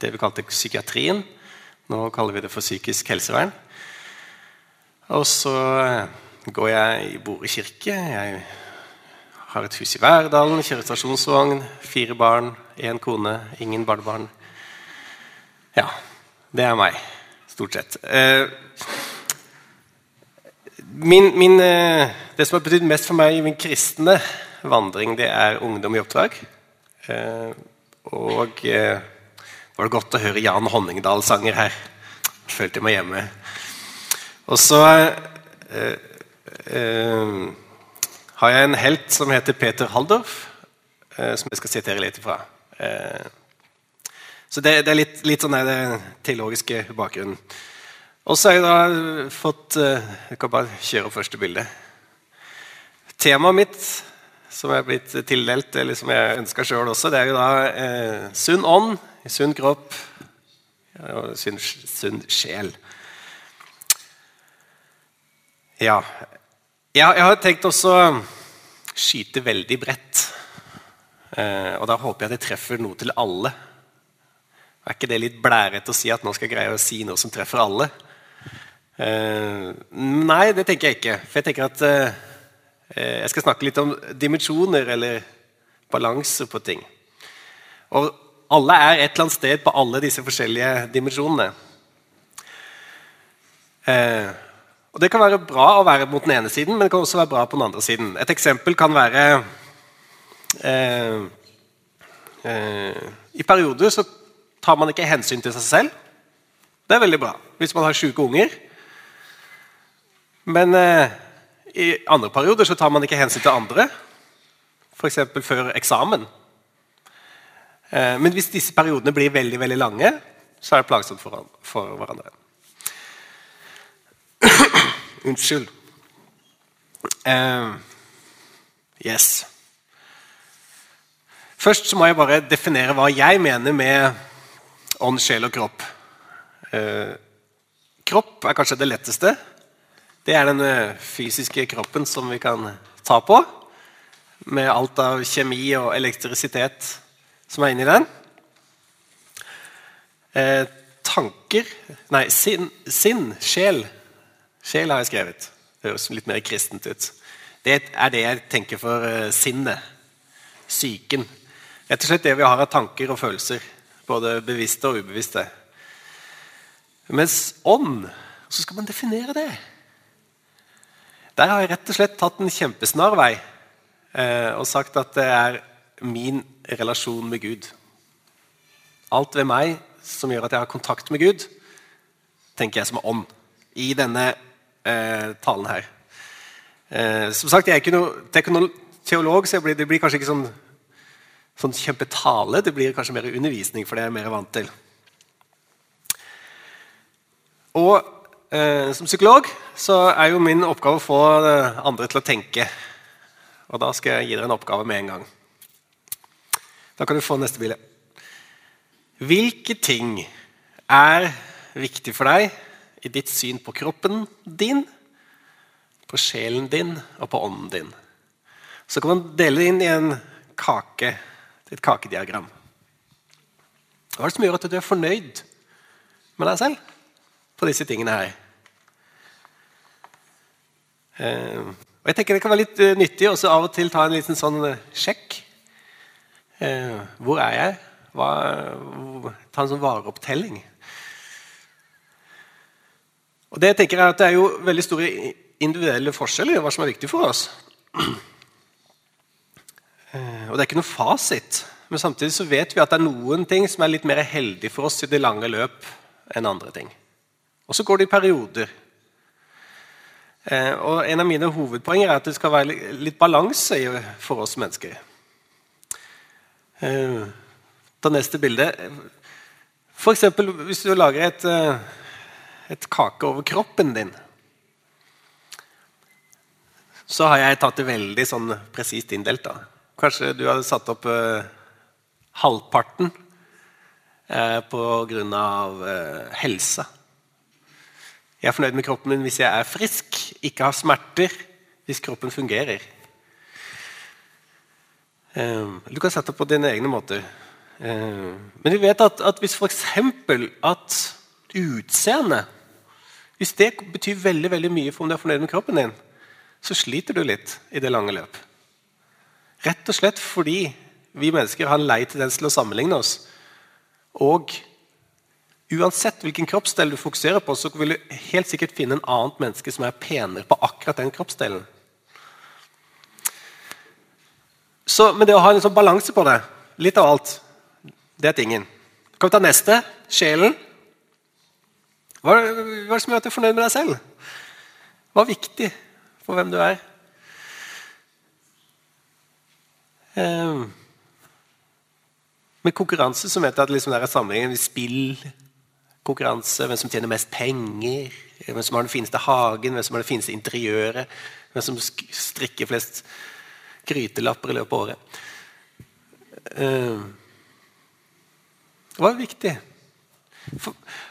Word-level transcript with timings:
det 0.00 0.12
vi 0.12 0.20
kalte 0.20 0.44
psykiatrien. 0.46 1.22
Nå 1.88 2.08
kaller 2.10 2.34
vi 2.34 2.42
det 2.44 2.50
for 2.50 2.64
psykisk 2.64 3.08
helsevern. 3.12 3.52
Og 5.14 5.22
så 5.26 5.54
eh, 5.84 6.08
går 6.50 6.68
jeg 6.68 7.10
i 7.12 7.18
Bore 7.22 7.48
kirke. 7.48 7.94
Jeg 7.94 8.40
har 9.52 9.64
et 9.64 9.76
hus 9.78 9.94
i 9.94 10.00
Værdalen, 10.02 10.64
kjører 10.66 10.82
stasjonsvogn, 10.82 11.62
fire 11.80 12.16
barn, 12.18 12.50
én 12.76 12.98
kone, 12.98 13.38
ingen 13.62 13.86
barnebarn. 13.86 14.26
Ja, 15.76 15.86
det 16.50 16.66
er 16.66 16.74
meg, 16.78 16.98
stort 17.48 17.78
sett. 17.78 18.00
Eh, 18.02 18.50
min, 20.90 21.30
min, 21.38 21.60
eh, 21.60 22.10
det 22.36 22.48
som 22.48 22.58
har 22.58 22.66
betydd 22.66 22.84
mest 22.90 23.06
for 23.06 23.16
meg 23.16 23.38
i 23.38 23.44
min 23.46 23.56
kristne 23.56 24.18
vandring, 24.66 25.14
det 25.16 25.30
er 25.30 25.62
ungdom 25.62 25.94
i 25.94 26.02
oppdrag. 26.02 26.34
Og 28.10 28.64
det 29.84 29.92
godt 29.92 30.14
å 30.16 30.20
høre 30.22 30.40
Jan 30.40 30.70
Honningdal-sanger 30.72 31.52
her. 31.52 31.74
Følte 32.48 32.80
meg 32.80 32.94
hjemme. 32.96 33.26
Og 34.48 34.56
så 34.56 34.80
eh, 34.88 35.96
eh, 36.72 37.32
har 38.40 38.52
jeg 38.54 38.68
en 38.68 38.76
helt 38.80 39.10
som 39.12 39.32
heter 39.34 39.56
Peter 39.60 39.90
Haldorf, 39.92 40.46
eh, 41.18 41.34
som 41.36 41.52
jeg 41.52 41.60
skal 41.60 41.72
sitere 41.74 42.00
litt 42.00 42.16
fra. 42.24 42.38
Eh, 42.80 43.26
så 44.48 44.62
det, 44.64 44.78
det, 44.86 44.94
er 44.94 45.00
litt, 45.02 45.18
litt 45.28 45.44
sånn 45.44 45.58
det 45.68 45.80
teologiske 46.24 46.86
bakgrunnen. 46.96 47.36
Og 48.26 48.38
så 48.38 48.50
har 48.50 48.56
jeg 48.56 48.64
da 48.64 49.26
fått 49.30 49.76
eh, 49.78 50.06
Jeg 50.32 50.38
kan 50.40 50.50
bare 50.56 50.80
kjøre 50.82 51.12
første 51.14 51.38
bilde. 51.38 51.66
Temaet 53.20 53.58
mitt, 53.60 53.76
som 54.48 54.72
er 54.72 54.88
blitt 54.88 55.12
tildelt, 55.28 55.76
eller 55.76 56.00
som 56.00 56.10
jeg 56.16 56.40
ønska 56.40 56.64
sjøl 56.64 56.88
også, 56.94 57.12
det 57.12 57.20
er 57.20 57.28
jo 57.28 57.36
da 57.36 57.50
eh, 57.68 58.24
sunn 58.32 58.64
ånd, 58.64 58.96
sunn 59.32 59.54
kropp 59.56 59.94
og 61.06 61.32
sunn, 61.36 61.58
sunn 61.60 62.22
sjel. 62.30 62.70
Ja. 65.82 66.00
Jeg, 66.96 67.04
jeg 67.04 67.24
har 67.26 67.36
tenkt 67.42 67.66
også 67.68 67.92
å 67.92 68.04
skyte 68.96 69.42
veldig 69.44 69.78
bredt. 69.80 70.22
Eh, 71.36 71.74
og 71.76 71.84
da 71.90 71.98
håper 72.00 72.24
jeg 72.24 72.30
at 72.30 72.36
jeg 72.38 72.44
treffer 72.46 72.80
noe 72.80 72.96
til 72.96 73.12
alle. 73.20 73.52
Er 74.86 74.96
ikke 74.96 75.10
det 75.10 75.20
litt 75.20 75.38
blærete 75.42 75.92
å 75.92 75.96
si 75.96 76.12
at 76.14 76.24
nå 76.24 76.32
skal 76.32 76.48
jeg 76.48 76.54
greie 76.54 76.72
å 76.72 76.80
si 76.80 77.02
noe 77.04 77.20
som 77.20 77.32
treffer 77.34 77.60
alle? 77.60 77.90
Eh, 78.96 79.72
nei, 80.30 80.44
det 80.56 80.64
tenker 80.64 80.88
jeg 80.88 81.00
ikke. 81.00 81.18
For 81.26 81.40
jeg 81.40 81.48
tenker 81.50 81.66
at 81.66 81.82
eh, 81.84 82.20
jeg 82.96 83.32
skal 83.34 83.48
snakke 83.50 83.68
litt 83.68 83.82
om 83.82 83.92
dimensjoner 84.16 84.94
eller 84.96 85.26
balanse 85.92 86.46
på 86.48 86.62
ting. 86.64 86.80
Og 87.98 88.08
alle 88.50 88.74
er 88.78 89.04
et 89.04 89.10
eller 89.10 89.26
annet 89.26 89.34
sted 89.36 89.62
på 89.64 89.72
alle 89.74 90.00
disse 90.04 90.22
forskjellige 90.22 90.88
dimensjonene. 90.94 91.50
Eh, 93.86 94.28
og 94.92 95.00
Det 95.00 95.10
kan 95.10 95.20
være 95.20 95.42
bra 95.44 95.66
å 95.76 95.84
være 95.84 96.06
mot 96.08 96.24
den 96.24 96.38
ene 96.38 96.48
siden, 96.48 96.74
men 96.74 96.86
det 96.86 96.90
kan 96.90 97.02
også 97.04 97.18
være 97.20 97.32
bra 97.34 97.44
på 97.44 97.58
den 97.58 97.66
andre 97.66 97.82
siden. 97.82 98.14
Et 98.16 98.30
eksempel 98.30 98.74
kan 98.74 98.94
være 98.94 99.24
eh, 100.64 101.18
eh, 102.44 103.02
I 103.34 103.42
perioder 103.42 103.90
så 103.90 104.06
tar 104.62 104.78
man 104.80 104.88
ikke 104.88 105.04
hensyn 105.06 105.42
til 105.42 105.52
seg 105.52 105.62
selv. 105.62 105.90
Det 106.88 106.96
er 106.96 107.02
veldig 107.02 107.20
bra 107.20 107.34
hvis 107.58 107.74
man 107.74 107.84
har 107.84 107.98
syke 107.98 108.22
unger. 108.22 108.48
Men 110.46 110.74
eh, 110.74 111.10
i 111.74 111.92
andre 112.08 112.30
perioder 112.30 112.64
så 112.64 112.74
tar 112.74 112.88
man 112.88 113.02
ikke 113.02 113.18
hensyn 113.18 113.42
til 113.42 113.52
andre. 113.52 113.88
F.eks. 114.96 115.18
før 115.42 115.72
eksamen. 115.76 116.24
Eh, 117.90 118.16
men 118.18 118.34
hvis 118.34 118.50
disse 118.50 118.74
periodene 118.74 119.14
blir 119.14 119.30
veldig 119.34 119.60
veldig 119.60 119.78
lange, 119.78 120.12
så 120.60 120.76
er 120.76 120.82
det 120.82 120.90
plagsomt 120.90 121.22
for, 121.22 121.96
hverandre. 122.00 122.32
Unnskyld. 125.28 125.68
Uh, 127.26 127.74
yes. 129.02 129.46
Først 131.58 131.86
så 131.90 131.98
må 131.98 132.06
jeg 132.06 132.18
bare 132.18 132.40
definere 132.46 132.94
hva 132.94 133.06
jeg 133.10 133.40
mener 133.42 133.74
med 133.74 134.18
ånd, 135.02 135.20
sjel 135.22 135.46
og 135.46 135.54
kropp. 135.54 135.84
Uh, 136.72 137.14
kropp 138.06 138.46
er 138.46 138.58
kanskje 138.58 138.80
det 138.82 138.90
letteste. 138.90 139.34
Det 140.26 140.34
er 140.34 140.50
den 140.50 140.62
fysiske 140.98 141.68
kroppen 141.70 142.06
som 142.06 142.30
vi 142.30 142.40
kan 142.42 142.72
ta 143.06 143.20
på. 143.22 143.38
Med 144.50 144.70
alt 144.70 144.98
av 144.98 145.22
kjemi 145.26 145.62
og 145.78 145.92
elektrisitet 145.94 146.96
som 147.48 147.64
er 147.64 147.74
inni 147.74 147.86
den. 147.88 148.06
tanker 151.06 151.68
Nei, 152.12 152.26
sinn, 152.30 152.68
sin, 152.86 153.30
sjel 153.40 153.86
Sjel 154.66 154.90
har 154.90 154.98
jeg 154.98 155.12
skrevet. 155.12 155.46
Det 155.78 155.92
høres 155.92 156.08
litt 156.10 156.26
mer 156.26 156.40
kristent 156.42 156.86
ut. 156.90 157.04
Det 157.62 157.76
er 157.94 158.10
det 158.10 158.22
jeg 158.24 158.40
tenker 158.50 158.80
for 158.80 159.04
uh, 159.06 159.28
sinnet. 159.34 159.78
Psyken. 160.66 161.22
Rett 161.86 162.02
og 162.02 162.10
slett 162.10 162.24
det 162.26 162.32
vi 162.34 162.42
har 162.42 162.58
av 162.58 162.66
tanker 162.72 163.12
og 163.14 163.20
følelser. 163.20 163.62
Både 164.08 164.40
bevisste 164.42 164.90
og 164.90 164.98
ubevisste. 164.98 165.44
Mens 167.14 167.60
ånd 167.62 168.08
Så 168.48 168.62
skal 168.62 168.76
man 168.80 168.86
definere 168.86 169.34
det. 169.34 169.50
Der 171.38 171.50
har 171.50 171.62
jeg 171.62 171.70
rett 171.70 171.90
og 171.90 171.96
slett 171.98 172.18
tatt 172.18 172.38
en 172.40 172.50
kjempesnarvei 172.50 173.32
eh, 173.34 174.52
og 174.54 174.66
sagt 174.70 174.96
at 174.96 175.10
det 175.18 175.26
er 175.26 175.58
min 176.00 176.42
relasjon 176.78 177.28
med 177.30 177.40
Gud. 177.40 177.68
Alt 179.12 179.36
ved 179.36 179.46
meg 179.48 179.76
som 180.06 180.30
gjør 180.30 180.46
at 180.46 180.54
jeg 180.54 180.62
har 180.62 180.70
kontakt 180.70 181.10
med 181.10 181.20
Gud, 181.20 181.46
tenker 182.56 182.80
jeg 182.80 182.90
som 182.90 183.02
ånd. 183.02 183.24
I 183.76 183.92
denne 183.96 184.30
eh, 184.86 185.34
talen 185.44 185.66
her. 185.68 185.88
Eh, 186.88 187.32
som 187.32 187.50
sagt, 187.50 187.68
Jeg 187.68 187.74
er 187.74 187.82
ikke 187.82 187.92
noe 188.54 188.70
teolog, 189.04 189.46
så 189.46 189.60
blir, 189.60 189.74
det 189.74 189.88
blir 189.88 190.00
kanskje 190.00 190.20
ikke 190.20 190.30
sånn, 190.30 190.46
sånn 191.58 191.76
kjempetale. 191.76 192.62
Det 192.64 192.74
blir 192.74 192.94
kanskje 192.96 193.16
mer 193.16 193.28
undervisning, 193.28 193.86
for 193.86 193.96
det 193.96 194.06
er 194.06 194.10
jeg 194.10 194.16
mer 194.16 194.32
vant 194.32 194.52
til. 194.52 194.70
Og 197.76 197.96
eh, 198.50 198.92
Som 198.96 199.10
psykolog 199.10 199.48
så 199.76 200.06
er 200.14 200.32
jo 200.32 200.40
min 200.40 200.64
oppgave 200.64 200.96
å 201.00 201.04
få 201.04 201.22
andre 201.84 202.08
til 202.08 202.22
å 202.22 202.24
tenke. 202.24 202.68
Og 203.68 203.82
da 203.82 203.92
skal 203.92 204.20
jeg 204.20 204.30
gi 204.30 204.38
dere 204.38 204.48
en 204.48 204.56
oppgave 204.56 204.86
med 204.88 205.02
en 205.02 205.12
gang. 205.14 205.26
Da 206.96 207.04
kan 207.04 207.16
du 207.16 207.24
få 207.24 207.36
neste 207.40 207.60
bilde. 207.60 207.76
Hvilke 209.20 209.76
ting 209.80 210.18
er 210.88 211.28
viktig 211.76 212.14
for 212.16 212.28
deg 212.28 212.52
i 213.04 213.12
ditt 213.12 213.30
syn 213.30 213.60
på 213.62 213.74
kroppen 213.76 214.24
din, 214.44 214.82
på 216.06 216.20
sjelen 216.20 216.68
din 216.72 216.94
og 217.18 217.30
på 217.32 217.40
ånden 217.44 217.70
din. 217.72 217.94
Så 218.86 219.00
kan 219.00 219.12
man 219.12 219.36
dele 219.38 219.60
det 219.60 219.70
inn 219.70 219.82
i 219.82 219.90
en 219.90 220.12
kake, 220.56 221.12
et 221.70 221.82
kakediagram. 221.82 222.46
Hva 224.16 224.24
er 224.24 224.30
det 224.30 224.36
som 224.36 224.46
gjør 224.46 224.56
at 224.56 224.68
du 224.70 224.76
er 224.78 224.84
fornøyd 224.84 225.42
med 226.36 226.48
deg 226.48 226.60
selv 226.60 226.92
på 227.58 227.68
disse 227.68 227.84
tingene 227.88 228.14
her? 228.14 228.30
Eh, 231.16 231.60
og 232.06 232.10
jeg 232.10 232.16
tenker 232.18 232.36
Det 232.36 232.42
kan 232.44 232.52
være 232.52 232.60
litt 232.60 232.80
uh, 232.84 232.92
nyttig 232.94 233.26
også 233.30 233.48
av 233.50 233.66
og 233.66 233.72
til 233.74 233.88
ta 233.90 234.04
en 234.06 234.14
liten 234.14 234.36
sånn 234.38 234.60
uh, 234.62 234.76
sjekk. 234.94 235.40
Eh, 236.58 237.00
hvor 237.20 237.40
er 237.42 237.52
jeg? 237.52 237.76
Hva, 238.16 238.28
ta 239.52 239.64
en 239.64 239.72
sånn 239.74 239.82
vareopptelling. 239.82 240.56
Og 243.52 243.60
Det 243.60 243.72
jeg 243.72 243.78
tenker 243.82 244.00
er 244.00 244.12
at 244.12 244.20
det 244.20 244.30
er 244.30 244.38
jo 244.38 244.46
veldig 244.64 244.84
store 244.84 245.10
individuelle 245.60 246.12
forskjeller 246.16 246.56
i 246.56 246.62
hva 246.64 246.72
som 246.72 246.84
er 246.84 246.94
viktig 246.94 247.10
for 247.12 247.28
oss. 247.28 247.48
Eh, 250.16 250.46
og 250.48 250.54
Det 250.56 250.62
er 250.62 250.68
ikke 250.68 250.78
noe 250.78 250.86
fasit, 250.86 251.64
men 251.90 252.00
samtidig 252.00 252.32
så 252.32 252.44
vet 252.48 252.70
vi 252.72 252.80
at 252.80 252.88
det 252.88 252.96
er 253.00 253.04
noen 253.04 253.42
ting 253.44 253.66
som 253.68 253.82
er 253.84 253.90
litt 253.90 254.06
mer 254.08 254.22
heldig 254.24 254.70
for 254.72 254.88
oss 254.88 255.02
i 255.04 255.08
det 255.10 255.20
lange 255.20 255.50
løp 255.50 255.84
enn 256.32 256.48
andre 256.48 256.70
ting. 256.72 256.88
Og 257.68 257.76
så 257.76 257.84
går 257.84 257.98
det 257.98 258.06
i 258.06 258.12
perioder. 258.14 258.70
Eh, 260.46 260.72
og 260.78 261.04
En 261.04 261.20
av 261.20 261.26
mine 261.26 261.50
hovedpoenger 261.52 262.08
er 262.08 262.16
at 262.16 262.24
det 262.24 262.36
skal 262.38 262.54
være 262.54 262.94
litt 262.96 263.18
balanse 263.18 263.76
for 264.22 264.46
oss 264.46 264.56
mennesker. 264.56 264.96
Eh, 266.80 267.20
ta 268.00 268.12
neste 268.12 268.38
bilde. 268.38 268.72
Eksempel, 270.06 270.52
hvis 270.68 270.84
du 270.84 270.94
lager 270.94 271.26
et 271.26 271.46
et 272.72 272.88
kake 272.90 273.26
over 273.26 273.44
kroppen 273.46 273.92
din, 273.94 274.10
så 277.06 277.28
har 277.30 277.42
jeg 277.42 277.60
tatt 277.62 277.78
det 277.78 277.86
veldig 277.86 278.24
sånn 278.26 278.50
presist 278.74 279.12
inndelt. 279.14 279.44
da. 279.46 279.60
Kanskje 279.98 280.32
du 280.34 280.46
hadde 280.48 280.66
satt 280.66 280.88
opp 280.90 281.06
eh, 281.06 281.46
halvparten 282.42 283.12
eh, 284.28 284.58
pga. 284.66 285.44
Eh, 285.92 286.22
helsa. 286.42 286.88
Jeg 288.42 288.50
er 288.50 288.56
fornøyd 288.56 288.76
med 288.76 288.86
kroppen 288.86 289.14
min 289.14 289.22
hvis 289.24 289.40
jeg 289.40 289.48
er 289.48 289.64
frisk, 289.66 290.18
ikke 290.42 290.66
har 290.66 290.74
smerter, 290.74 291.30
hvis 291.86 292.02
kroppen 292.02 292.34
fungerer. 292.34 292.82
Uh, 295.36 295.82
du 295.92 296.00
kan 296.00 296.10
sette 296.10 296.32
det 296.32 296.38
på 296.38 296.48
dine 296.48 296.70
egne 296.72 296.88
måter. 296.88 297.24
Eh, 297.78 298.34
men 298.64 298.72
vi 298.72 298.80
vet 298.80 299.00
at, 299.04 299.20
at 299.20 299.40
hvis 299.42 299.56
f.eks. 299.58 299.82
at 300.64 300.94
utseendet 301.56 302.44
Hvis 303.36 303.52
det 303.52 303.74
betyr 303.92 304.16
veldig 304.16 304.50
veldig 304.50 304.70
mye 304.72 304.92
for 304.92 305.04
om 305.04 305.10
du 305.10 305.14
er 305.14 305.20
fornøyd 305.20 305.42
med 305.42 305.50
kroppen 305.50 305.76
din, 305.76 305.90
så 306.64 306.72
sliter 306.72 307.12
du 307.12 307.20
litt 307.20 307.58
i 307.68 307.82
det 307.84 307.90
lange 307.92 308.14
løp. 308.16 308.38
Rett 309.60 309.88
og 309.92 309.96
slett 309.98 310.16
fordi 310.16 310.70
vi 311.12 311.32
mennesker 311.34 311.68
har 311.68 311.76
en 311.76 311.84
lei 311.84 311.98
tendens 312.08 312.38
til 312.40 312.48
å 312.48 312.54
sammenligne 312.54 312.96
oss. 312.96 313.26
Og 314.24 314.54
uansett 315.68 316.24
hvilken 316.24 316.48
kroppsdel 316.48 316.94
du 316.94 316.96
fokuserer 316.96 317.44
på, 317.44 317.52
så 317.52 317.68
vil 317.76 317.92
du 317.92 318.16
helt 318.30 318.48
sikkert 318.48 318.72
finne 318.72 318.96
en 318.96 319.04
annet 319.04 319.44
menneske 319.44 319.74
som 319.74 319.84
er 319.84 320.00
penere 320.00 320.48
på 320.48 320.56
akkurat 320.64 320.96
den 321.02 321.12
kroppsdelen. 321.12 321.60
Så, 324.86 325.10
men 325.16 325.26
det 325.26 325.34
å 325.34 325.42
ha 325.42 325.50
en 325.52 325.62
sånn 325.62 325.74
balanse 325.74 326.14
på 326.14 326.22
det, 326.28 326.38
litt 326.78 326.98
av 327.02 327.10
alt, 327.10 327.32
det 328.22 328.30
er 328.30 328.36
tingen. 328.38 328.66
Kan 329.18 329.28
vi 329.28 329.34
ta 329.34 329.42
neste? 329.42 329.80
Sjelen. 330.12 330.54
Hva, 332.22 332.36
hva 332.36 332.42
er 332.42 332.92
det 332.92 333.00
som 333.02 333.12
gjør 333.12 333.20
at 333.20 333.26
du 333.26 333.30
er 333.30 333.34
fornøyd 333.34 333.56
med 333.56 333.64
deg 333.64 333.74
selv? 333.74 333.96
Hva 335.12 335.24
er 335.24 335.32
viktig 335.32 335.70
for 336.26 336.38
hvem 336.38 336.52
du 336.52 336.58
er? 336.62 336.78
Um, 340.16 340.68
med 342.64 342.74
konkurranse 342.74 343.28
så 343.28 343.40
mente 343.42 343.60
jeg 343.60 343.68
at 343.68 343.74
liksom 343.74 343.92
det 343.92 344.00
er 344.00 344.10
sammenhengen 344.10 344.54
i 344.54 344.60
spill, 344.60 345.00
konkurranse, 346.06 346.66
hvem 346.66 346.78
som 346.80 346.90
tjener 346.90 347.10
mest 347.10 347.30
penger, 347.34 348.14
hvem 348.46 348.62
som 348.62 348.78
har 348.78 348.86
den 348.86 348.92
fineste 348.92 349.20
hagen, 349.22 349.74
hvem 349.76 349.86
som 349.86 349.96
har 349.96 350.04
det 350.04 350.08
fineste 350.08 350.34
interiøret, 350.34 351.10
hvem 351.52 351.66
som 351.66 351.78
strikker 351.80 352.70
flest 352.70 353.02
grytelapper 353.86 354.52
i 354.52 354.58
løpet 354.58 354.76
av 354.76 354.84
året. 354.84 355.22
Uh, 356.56 357.00
det 358.96 359.04
var 359.04 359.18
viktig. 359.18 359.54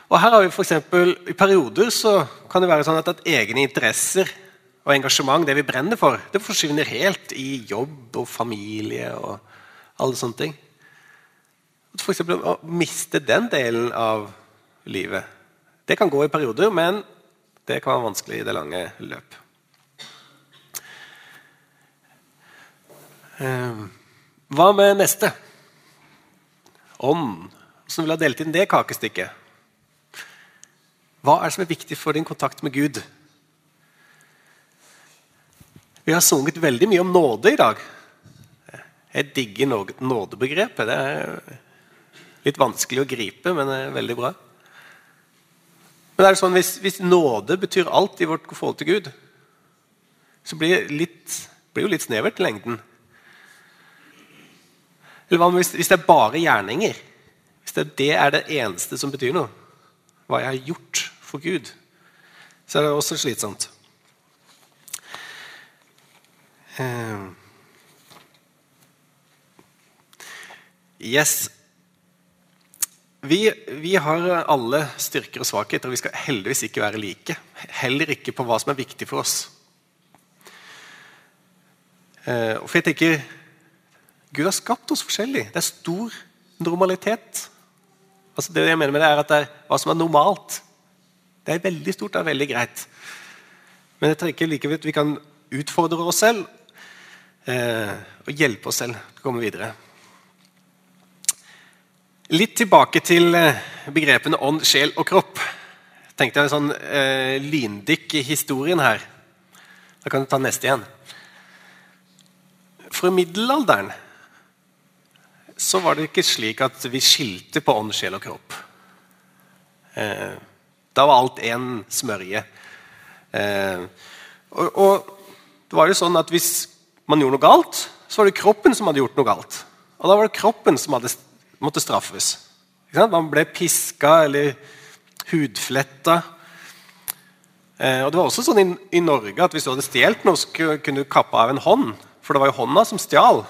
Og 0.10 0.18
her 0.22 0.32
har 0.32 0.42
vi 0.42 0.54
for 0.54 0.64
eksempel, 0.64 1.16
I 1.28 1.36
perioder 1.38 1.92
så 1.94 2.18
kan 2.50 2.64
det 2.64 2.70
være 2.72 2.86
sånn 2.88 3.00
at, 3.02 3.12
at 3.12 3.26
egne 3.28 3.66
interesser 3.66 4.30
og 4.86 4.94
engasjement, 4.94 5.46
det 5.46 5.58
vi 5.58 5.66
brenner 5.66 6.00
for, 6.00 6.20
det 6.32 6.44
forsvinner 6.44 6.88
helt 6.88 7.34
i 7.36 7.66
jobb 7.68 8.22
og 8.22 8.30
familie 8.30 9.10
og 9.18 9.40
alle 10.02 10.18
sånne 10.20 10.40
ting. 10.40 10.54
For 12.02 12.14
eksempel, 12.14 12.42
å 12.44 12.58
miste 12.68 13.22
den 13.24 13.48
delen 13.52 13.92
av 13.96 14.28
livet 14.86 15.32
Det 15.86 15.96
kan 15.98 16.10
gå 16.10 16.24
i 16.26 16.30
perioder, 16.34 16.72
men 16.74 17.04
det 17.66 17.78
kan 17.82 17.94
være 17.94 18.06
vanskelig 18.08 18.40
i 18.42 18.46
det 18.46 18.54
lange 18.58 18.80
løp. 19.06 19.36
Hva 23.38 24.70
med 24.76 24.98
neste? 25.02 25.32
Ånd. 27.04 27.52
Hvordan 27.86 28.06
vil 28.06 28.10
du 28.10 28.16
ha 28.16 28.22
delt 28.22 28.42
inn 28.42 28.54
det 28.56 28.70
kakestykket? 28.72 29.42
Hva 31.26 31.40
er 31.40 31.50
det 31.50 31.56
som 31.56 31.66
er 31.66 31.74
viktig 31.74 31.98
for 31.98 32.16
din 32.16 32.28
kontakt 32.28 32.64
med 32.64 32.74
Gud? 32.74 33.02
Vi 36.06 36.14
har 36.14 36.22
sunget 36.22 36.62
veldig 36.62 36.88
mye 36.92 37.02
om 37.02 37.14
nåde 37.14 37.54
i 37.54 37.60
dag. 37.60 37.80
Jeg 39.16 39.32
digger 39.34 39.72
nådebegrepet. 40.00 40.86
Det 40.86 40.96
er 40.96 41.62
litt 42.46 42.60
vanskelig 42.62 43.02
å 43.02 43.10
gripe, 43.10 43.54
men 43.58 43.72
det 43.72 43.78
er 43.82 43.96
veldig 43.96 44.18
bra. 44.20 44.34
Men 46.16 46.28
er 46.28 46.36
det 46.36 46.40
sånn, 46.40 46.56
hvis, 46.56 46.76
hvis 46.84 47.02
nåde 47.04 47.58
betyr 47.60 47.90
alt 47.92 48.22
i 48.22 48.28
vårt 48.30 48.46
forhold 48.54 48.78
til 48.80 48.92
Gud, 48.94 49.10
så 50.46 50.58
blir 50.60 50.76
det 50.76 50.96
litt, 50.96 51.40
blir 51.74 51.88
jo 51.88 51.92
litt 51.92 52.06
snevert 52.06 52.40
i 52.40 52.46
lengden. 52.46 52.78
Eller 55.30 55.42
hva 55.42 55.50
hvis, 55.56 55.74
hvis 55.74 55.90
det 55.90 55.98
er 55.98 56.08
bare 56.08 56.42
gjerninger? 56.42 56.98
Hvis 57.64 57.78
det, 57.78 57.86
det 57.98 58.12
er 58.14 58.34
det 58.36 58.44
eneste 58.60 58.98
som 59.02 59.14
betyr 59.14 59.34
noe, 59.34 59.50
hva 60.30 60.42
jeg 60.42 60.52
har 60.52 60.68
gjort 60.70 61.02
for 61.26 61.42
Gud, 61.42 61.72
så 62.66 62.80
er 62.80 62.88
det 62.88 62.94
også 62.94 63.18
slitsomt. 63.18 63.70
Uh, 66.76 67.32
yes. 71.00 71.50
Vi, 73.26 73.40
vi, 73.82 73.96
har 73.96 74.26
alle 74.44 74.84
styrker 75.02 75.42
og 75.42 75.50
svakheter, 75.50 75.90
og 75.90 75.96
vi 75.96 76.02
skal 76.04 76.18
heldigvis 76.28 76.66
ikke 76.68 76.84
være 76.84 77.02
like. 77.02 77.38
Heller 77.82 78.12
ikke 78.14 78.36
på 78.36 78.46
hva 78.46 78.60
som 78.62 78.74
er 78.74 78.82
viktig 78.82 79.08
for 79.10 79.24
oss. 79.24 79.38
Uh, 82.26 82.62
for 82.66 82.78
jeg 82.78 82.90
tenker 82.92 83.18
Gud 84.36 84.48
har 84.50 84.56
skapt 84.56 84.92
oss 84.92 85.04
forskjellig. 85.06 85.48
Det 85.54 85.62
er 85.62 85.66
stor 85.66 86.16
normalitet. 86.64 87.46
Altså 88.36 88.52
det 88.54 88.66
jeg 88.68 88.80
mener 88.80 88.92
med 88.92 89.04
det 89.04 89.10
er 89.10 89.22
at 89.22 89.32
det 89.32 89.38
er 89.44 89.50
hva 89.70 89.80
som 89.80 89.94
er 89.94 90.00
normalt. 90.00 90.60
Det 91.46 91.56
er 91.56 91.64
veldig 91.64 91.94
stort 91.96 92.18
og 92.20 92.28
veldig 92.28 92.48
greit. 92.50 92.84
Men 94.00 94.12
jeg 94.12 94.20
tenker 94.22 94.52
likevel 94.52 94.80
at 94.80 94.88
vi 94.88 94.96
kan 94.96 95.16
utfordre 95.56 96.04
oss 96.04 96.20
selv 96.24 96.44
eh, 97.48 97.94
og 98.26 98.32
hjelpe 98.36 98.72
oss 98.72 98.82
selv 98.84 98.98
til 98.98 99.22
å 99.22 99.24
komme 99.24 99.44
videre. 99.44 99.72
Litt 102.34 102.56
tilbake 102.58 103.00
til 103.06 103.38
eh, 103.38 103.62
begrepene 103.94 104.42
ånd, 104.44 104.66
sjel 104.68 104.92
og 104.98 105.06
kropp. 105.08 105.40
Tenkte 106.18 106.42
jeg 106.42 106.50
en 106.50 106.56
sånn 106.56 106.72
eh, 106.76 107.38
lyndykk 107.44 108.18
i 108.20 108.26
historien 108.26 108.82
her. 108.84 109.04
Da 110.04 110.12
kan 110.12 110.26
du 110.26 110.30
ta 110.30 110.42
neste 110.42 110.68
igjen. 110.68 110.84
For 112.92 113.14
middelalderen 113.14 113.94
så 115.58 115.80
var 115.80 115.96
det 115.96 116.10
ikke 116.10 116.24
slik 116.26 116.62
at 116.66 116.84
vi 116.92 117.02
skilte 117.04 117.62
på 117.64 117.76
ånd, 117.80 117.94
sjel 117.96 118.18
og 118.18 118.24
kropp. 118.24 118.56
Eh, 119.96 120.36
da 120.96 121.06
var 121.08 121.22
alt 121.22 121.42
én 121.44 121.84
smørje. 121.92 122.44
Eh, 123.36 123.86
og, 124.56 124.80
og, 124.80 125.12
det 125.66 125.76
var 125.76 125.90
jo 125.90 125.98
sånn 125.98 126.16
at 126.16 126.30
Hvis 126.32 126.70
man 127.10 127.20
gjorde 127.20 127.36
noe 127.36 127.44
galt, 127.44 127.80
så 128.08 128.22
var 128.22 128.30
det 128.30 128.38
kroppen 128.38 128.76
som 128.76 128.88
hadde 128.88 129.02
gjort 129.02 129.18
noe 129.18 129.28
galt. 129.28 129.58
Og 130.00 130.10
da 130.10 130.16
var 130.18 130.28
det 130.28 130.38
kroppen 130.38 130.78
som 130.80 130.96
hadde, 130.96 131.12
måtte 131.64 131.84
straffes. 131.84 132.36
Man 132.96 133.28
ble 133.32 133.44
piska 133.50 134.24
eller 134.28 134.54
hudfletta. 135.32 136.22
Eh, 137.76 138.02
og 138.06 138.12
det 138.12 138.20
var 138.20 138.30
også 138.30 138.46
sånn 138.46 138.62
i, 138.62 138.66
i, 138.96 139.02
Norge 139.04 139.36
at 139.44 139.52
Hvis 139.52 139.66
du 139.68 139.74
hadde 139.74 139.84
stjålet 139.84 140.24
noe, 140.24 140.40
så 140.40 140.48
kunne 140.80 141.04
du 141.04 141.12
kappe 141.12 141.36
av 141.40 141.52
en 141.52 141.62
hånd. 141.64 141.94
For 142.24 142.36
det 142.36 142.44
var 142.44 142.52
jo 142.52 142.60
hånda 142.62 142.86
som 142.88 143.02
stjal. 143.02 143.44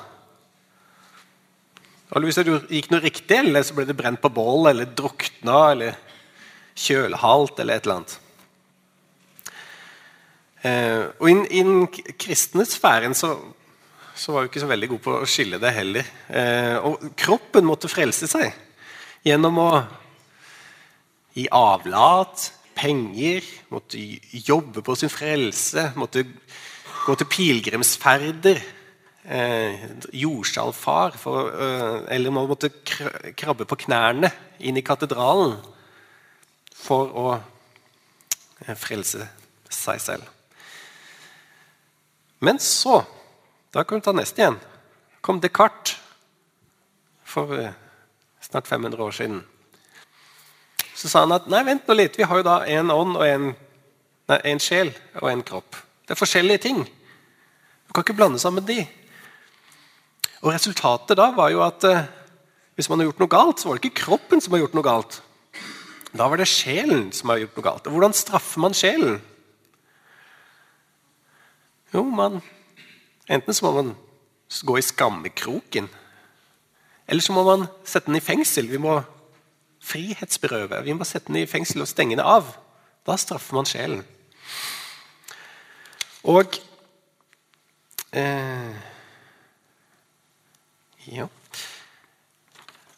Og 2.13 2.28
hvis 2.28 2.38
det 2.38 2.46
gikk 2.69 2.92
noe 2.94 3.02
riktig, 3.02 3.40
eller 3.40 3.66
så 3.66 3.74
ble 3.78 3.88
det 3.90 3.98
brent 3.98 4.22
på 4.22 4.30
bål, 4.34 4.69
eller 4.69 4.92
drukna, 4.98 5.57
eller 5.74 5.98
kjølhalt, 6.78 7.60
eller 7.60 7.80
et 7.80 7.88
eller 7.88 7.96
annet. 7.96 8.18
Eh, 10.65 11.01
og 11.22 11.30
I 11.30 11.63
den 11.65 11.88
kristne 12.22 12.65
sfæren 12.65 13.18
så, 13.18 13.36
så, 14.15 14.34
var 14.34 14.46
vi 14.46 14.51
ikke 14.51 14.63
så 14.63 14.70
veldig 14.70 14.89
gode 14.94 15.06
på 15.06 15.18
å 15.20 15.30
skille 15.30 15.60
det 15.62 15.74
heller. 15.75 16.13
Eh, 16.30 16.77
og 16.77 17.10
kroppen 17.18 17.68
måtte 17.68 17.91
frelse 17.91 18.30
seg 18.30 18.53
gjennom 19.25 19.58
å 19.62 19.70
gi 21.36 21.48
avlat, 21.53 22.51
penger, 22.77 23.46
måtte 23.74 24.00
jobbe 24.46 24.84
på 24.86 24.96
sin 25.00 25.12
frelse, 25.12 25.89
måtte 25.98 26.25
gå 27.06 27.15
til 27.18 27.30
pilegrimsferder 27.32 28.62
eh, 29.27 29.86
jordskjalvfar, 30.13 31.15
eh, 31.25 32.15
eller 32.15 32.32
man 32.32 32.48
måtte 32.50 32.70
krabbe 33.36 33.65
på 33.65 33.79
knærne 33.86 34.32
inn 34.60 34.77
i 34.77 34.86
katedralen 34.86 35.58
for 36.75 37.12
å 37.15 37.27
eh, 37.36 38.75
frelse 38.77 39.27
seg 39.70 40.01
selv. 40.01 40.32
Men 42.39 42.60
så 42.60 43.03
Da 43.75 43.84
kan 43.84 44.00
vi 44.00 44.05
ta 44.05 44.12
neste 44.15 44.39
igjen. 44.39 44.55
kom 45.20 45.41
Descartes 45.44 45.98
for 47.25 47.51
eh, 47.60 47.74
snart 48.39 48.67
500 48.67 49.03
år 49.03 49.12
siden. 49.12 49.41
Så 50.96 51.10
sa 51.10 51.25
han 51.25 51.36
at 51.36 51.50
nei, 51.51 51.60
vent 51.67 51.84
nå 51.88 51.98
litt, 51.98 52.15
vi 52.15 52.24
har 52.24 52.39
jo 52.39 52.46
da 52.48 52.62
en 52.72 52.94
ånd 52.94 53.17
og 53.17 53.25
en, 53.27 53.50
nei, 54.32 54.38
en 54.48 54.62
sjel 54.63 54.94
og 55.20 55.27
en 55.27 55.44
kropp. 55.44 55.75
Det 56.08 56.15
er 56.15 56.22
forskjellige 56.22 56.63
ting. 56.70 56.86
Du 56.88 57.91
kan 57.91 58.05
ikke 58.05 58.15
blande 58.15 58.39
sammen 58.39 58.63
de. 58.63 58.86
Og 60.46 60.54
Resultatet 60.54 61.18
da 61.18 61.32
var 61.34 61.50
jo 61.50 61.64
at 61.66 61.86
eh, 61.90 62.06
hvis 62.78 62.90
man 62.92 63.02
har 63.02 63.10
gjort 63.10 63.24
noe 63.24 63.32
galt, 63.34 63.62
så 63.62 63.70
var 63.70 63.80
det 63.80 63.90
ikke 63.90 64.04
kroppen 64.04 64.44
som 64.44 64.54
har 64.54 64.62
gjort 64.62 64.75
noe 64.78 64.86
galt. 64.86 65.18
Da 66.14 66.28
var 66.30 66.38
det 66.38 66.48
sjelen 66.52 67.08
som 67.16 67.32
har 67.34 67.42
gjort 67.42 67.58
noe 67.58 67.66
galt. 67.66 67.88
Og 67.90 67.96
hvordan 67.96 68.14
straffer 68.14 68.62
man 68.62 68.78
sjelen? 68.78 69.18
Jo, 71.96 72.04
man, 72.06 72.42
enten 73.32 73.58
så 73.58 73.66
må 73.66 73.74
man 73.80 73.92
gå 74.70 74.78
i 74.78 74.86
skammekroken. 74.86 75.90
Eller 77.08 77.25
så 77.25 77.34
må 77.34 77.42
man 77.48 77.66
sette 77.82 78.12
den 78.12 78.22
i 78.22 78.24
fengsel. 78.24 78.70
Vi 78.70 78.82
må 78.82 79.00
frihetsberøve. 79.86 80.84
Vi 80.86 80.94
må 80.94 81.08
sette 81.10 81.32
den 81.32 81.42
i 81.42 81.50
fengsel 81.50 81.82
og 81.82 81.90
stenge 81.90 82.20
den 82.20 82.25
av. 82.25 82.54
Da 83.08 83.18
straffer 83.18 83.58
man 83.58 83.70
sjelen. 83.70 84.06
Og 86.25 86.58
eh, 88.14 88.94
ja. 91.06 91.28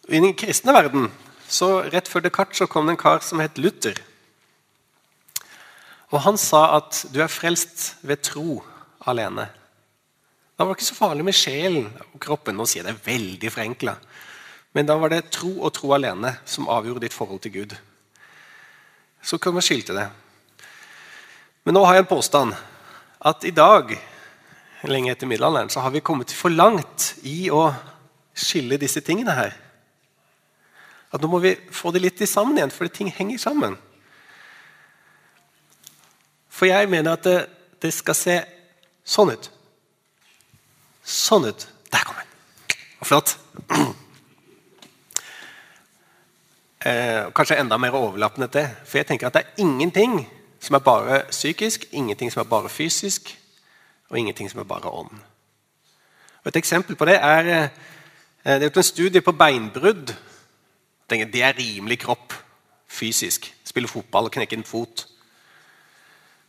I 0.08 0.20
den 0.24 0.36
kristne 0.40 0.76
verden 0.76 1.10
så 1.48 1.82
rett 1.88 2.08
før 2.08 2.24
Descartes 2.26 2.62
så 2.62 2.68
kom 2.72 2.88
det 2.88 2.96
en 2.96 3.02
kar 3.02 3.24
som 3.24 3.42
het 3.44 3.60
Luther. 3.60 4.00
Og 6.12 6.22
Han 6.24 6.40
sa 6.40 6.78
at 6.78 7.06
du 7.12 7.20
er 7.24 7.32
frelst 7.32 7.98
ved 8.08 8.24
tro 8.24 8.62
alene. 9.08 9.50
Da 10.58 10.66
var 10.66 10.74
det 10.74 10.80
ikke 10.80 10.90
så 10.90 10.98
farlig 10.98 11.26
med 11.28 11.36
sjelen 11.38 11.90
og 12.14 12.22
kroppen. 12.24 12.56
Nå 12.58 12.66
sier 12.66 12.82
jeg 12.82 12.90
det 12.90 13.06
veldig 13.06 13.52
forenkla. 13.54 13.98
Men 14.74 14.88
da 14.88 14.96
var 14.98 15.12
det 15.12 15.28
tro 15.36 15.52
og 15.60 15.74
tro 15.76 15.92
alene 15.96 16.34
som 16.46 16.70
avgjorde 16.72 17.04
ditt 17.06 17.16
forhold 17.16 17.44
til 17.44 17.54
Gud. 17.60 17.76
Så 19.22 19.38
kan 19.38 19.54
man 19.54 19.66
skilte 19.66 19.96
det. 19.96 20.08
Men 21.68 21.76
nå 21.76 21.84
har 21.86 21.98
jeg 21.98 22.06
en 22.06 22.10
påstand. 22.10 22.56
At 23.20 23.44
i 23.44 23.52
dag, 23.52 23.92
lenge 24.88 25.12
etter 25.12 25.30
middelalderen, 25.30 25.70
så 25.70 25.84
har 25.84 25.92
vi 25.92 26.04
kommet 26.06 26.32
for 26.32 26.54
langt 26.54 27.14
i 27.28 27.52
å 27.52 27.68
skille 28.38 28.78
disse 28.78 29.02
tingene 29.02 29.34
her. 29.36 29.56
At 31.12 31.24
nå 31.24 31.30
må 31.32 31.40
vi 31.44 31.56
få 31.72 31.92
det 31.96 32.04
litt 32.04 32.24
sammen 32.28 32.58
igjen, 32.58 32.74
fordi 32.74 32.94
ting 32.94 33.12
henger 33.14 33.42
sammen. 33.42 33.78
For 36.50 36.70
jeg 36.70 36.90
mener 36.90 37.14
at 37.14 37.24
det, 37.24 37.38
det 37.82 37.94
skal 37.94 38.18
se 38.18 38.38
sånn 39.08 39.32
ut. 39.36 39.52
Sånn 41.08 41.48
ut. 41.48 41.68
Der 41.94 42.04
kom 42.04 42.20
den. 42.20 42.36
Flott. 43.04 43.38
Eh, 46.88 47.26
kanskje 47.36 47.58
enda 47.60 47.76
mer 47.82 47.96
overlappende 47.98 48.48
til. 48.54 48.68
For 48.86 49.00
jeg 49.00 49.08
tenker 49.10 49.28
at 49.28 49.34
det 49.36 49.42
er 49.42 49.64
ingenting 49.66 50.22
som 50.64 50.78
er 50.78 50.84
bare 50.86 51.18
psykisk, 51.34 51.88
ingenting 51.92 52.32
som 52.32 52.44
er 52.44 52.48
bare 52.48 52.70
fysisk, 52.70 53.34
og 54.08 54.20
ingenting 54.20 54.48
som 54.48 54.62
er 54.62 54.70
bare 54.70 54.94
ånd. 54.94 55.10
Og 56.44 56.48
et 56.48 56.60
eksempel 56.62 56.96
på 56.96 57.06
det 57.10 57.18
er 57.18 57.50
eh, 57.52 57.70
Det 58.44 58.54
er 58.54 58.68
gjort 58.68 58.78
en 58.78 58.84
studie 58.84 59.22
på 59.22 59.36
beinbrudd. 59.36 60.14
Det 61.10 61.42
er 61.44 61.58
rimelig 61.58 62.00
kropp 62.04 62.34
fysisk. 62.88 63.50
Spille 63.68 63.90
fotball 63.92 64.30
og 64.30 64.36
knekke 64.36 64.58
en 64.60 64.68
fot. 64.68 65.06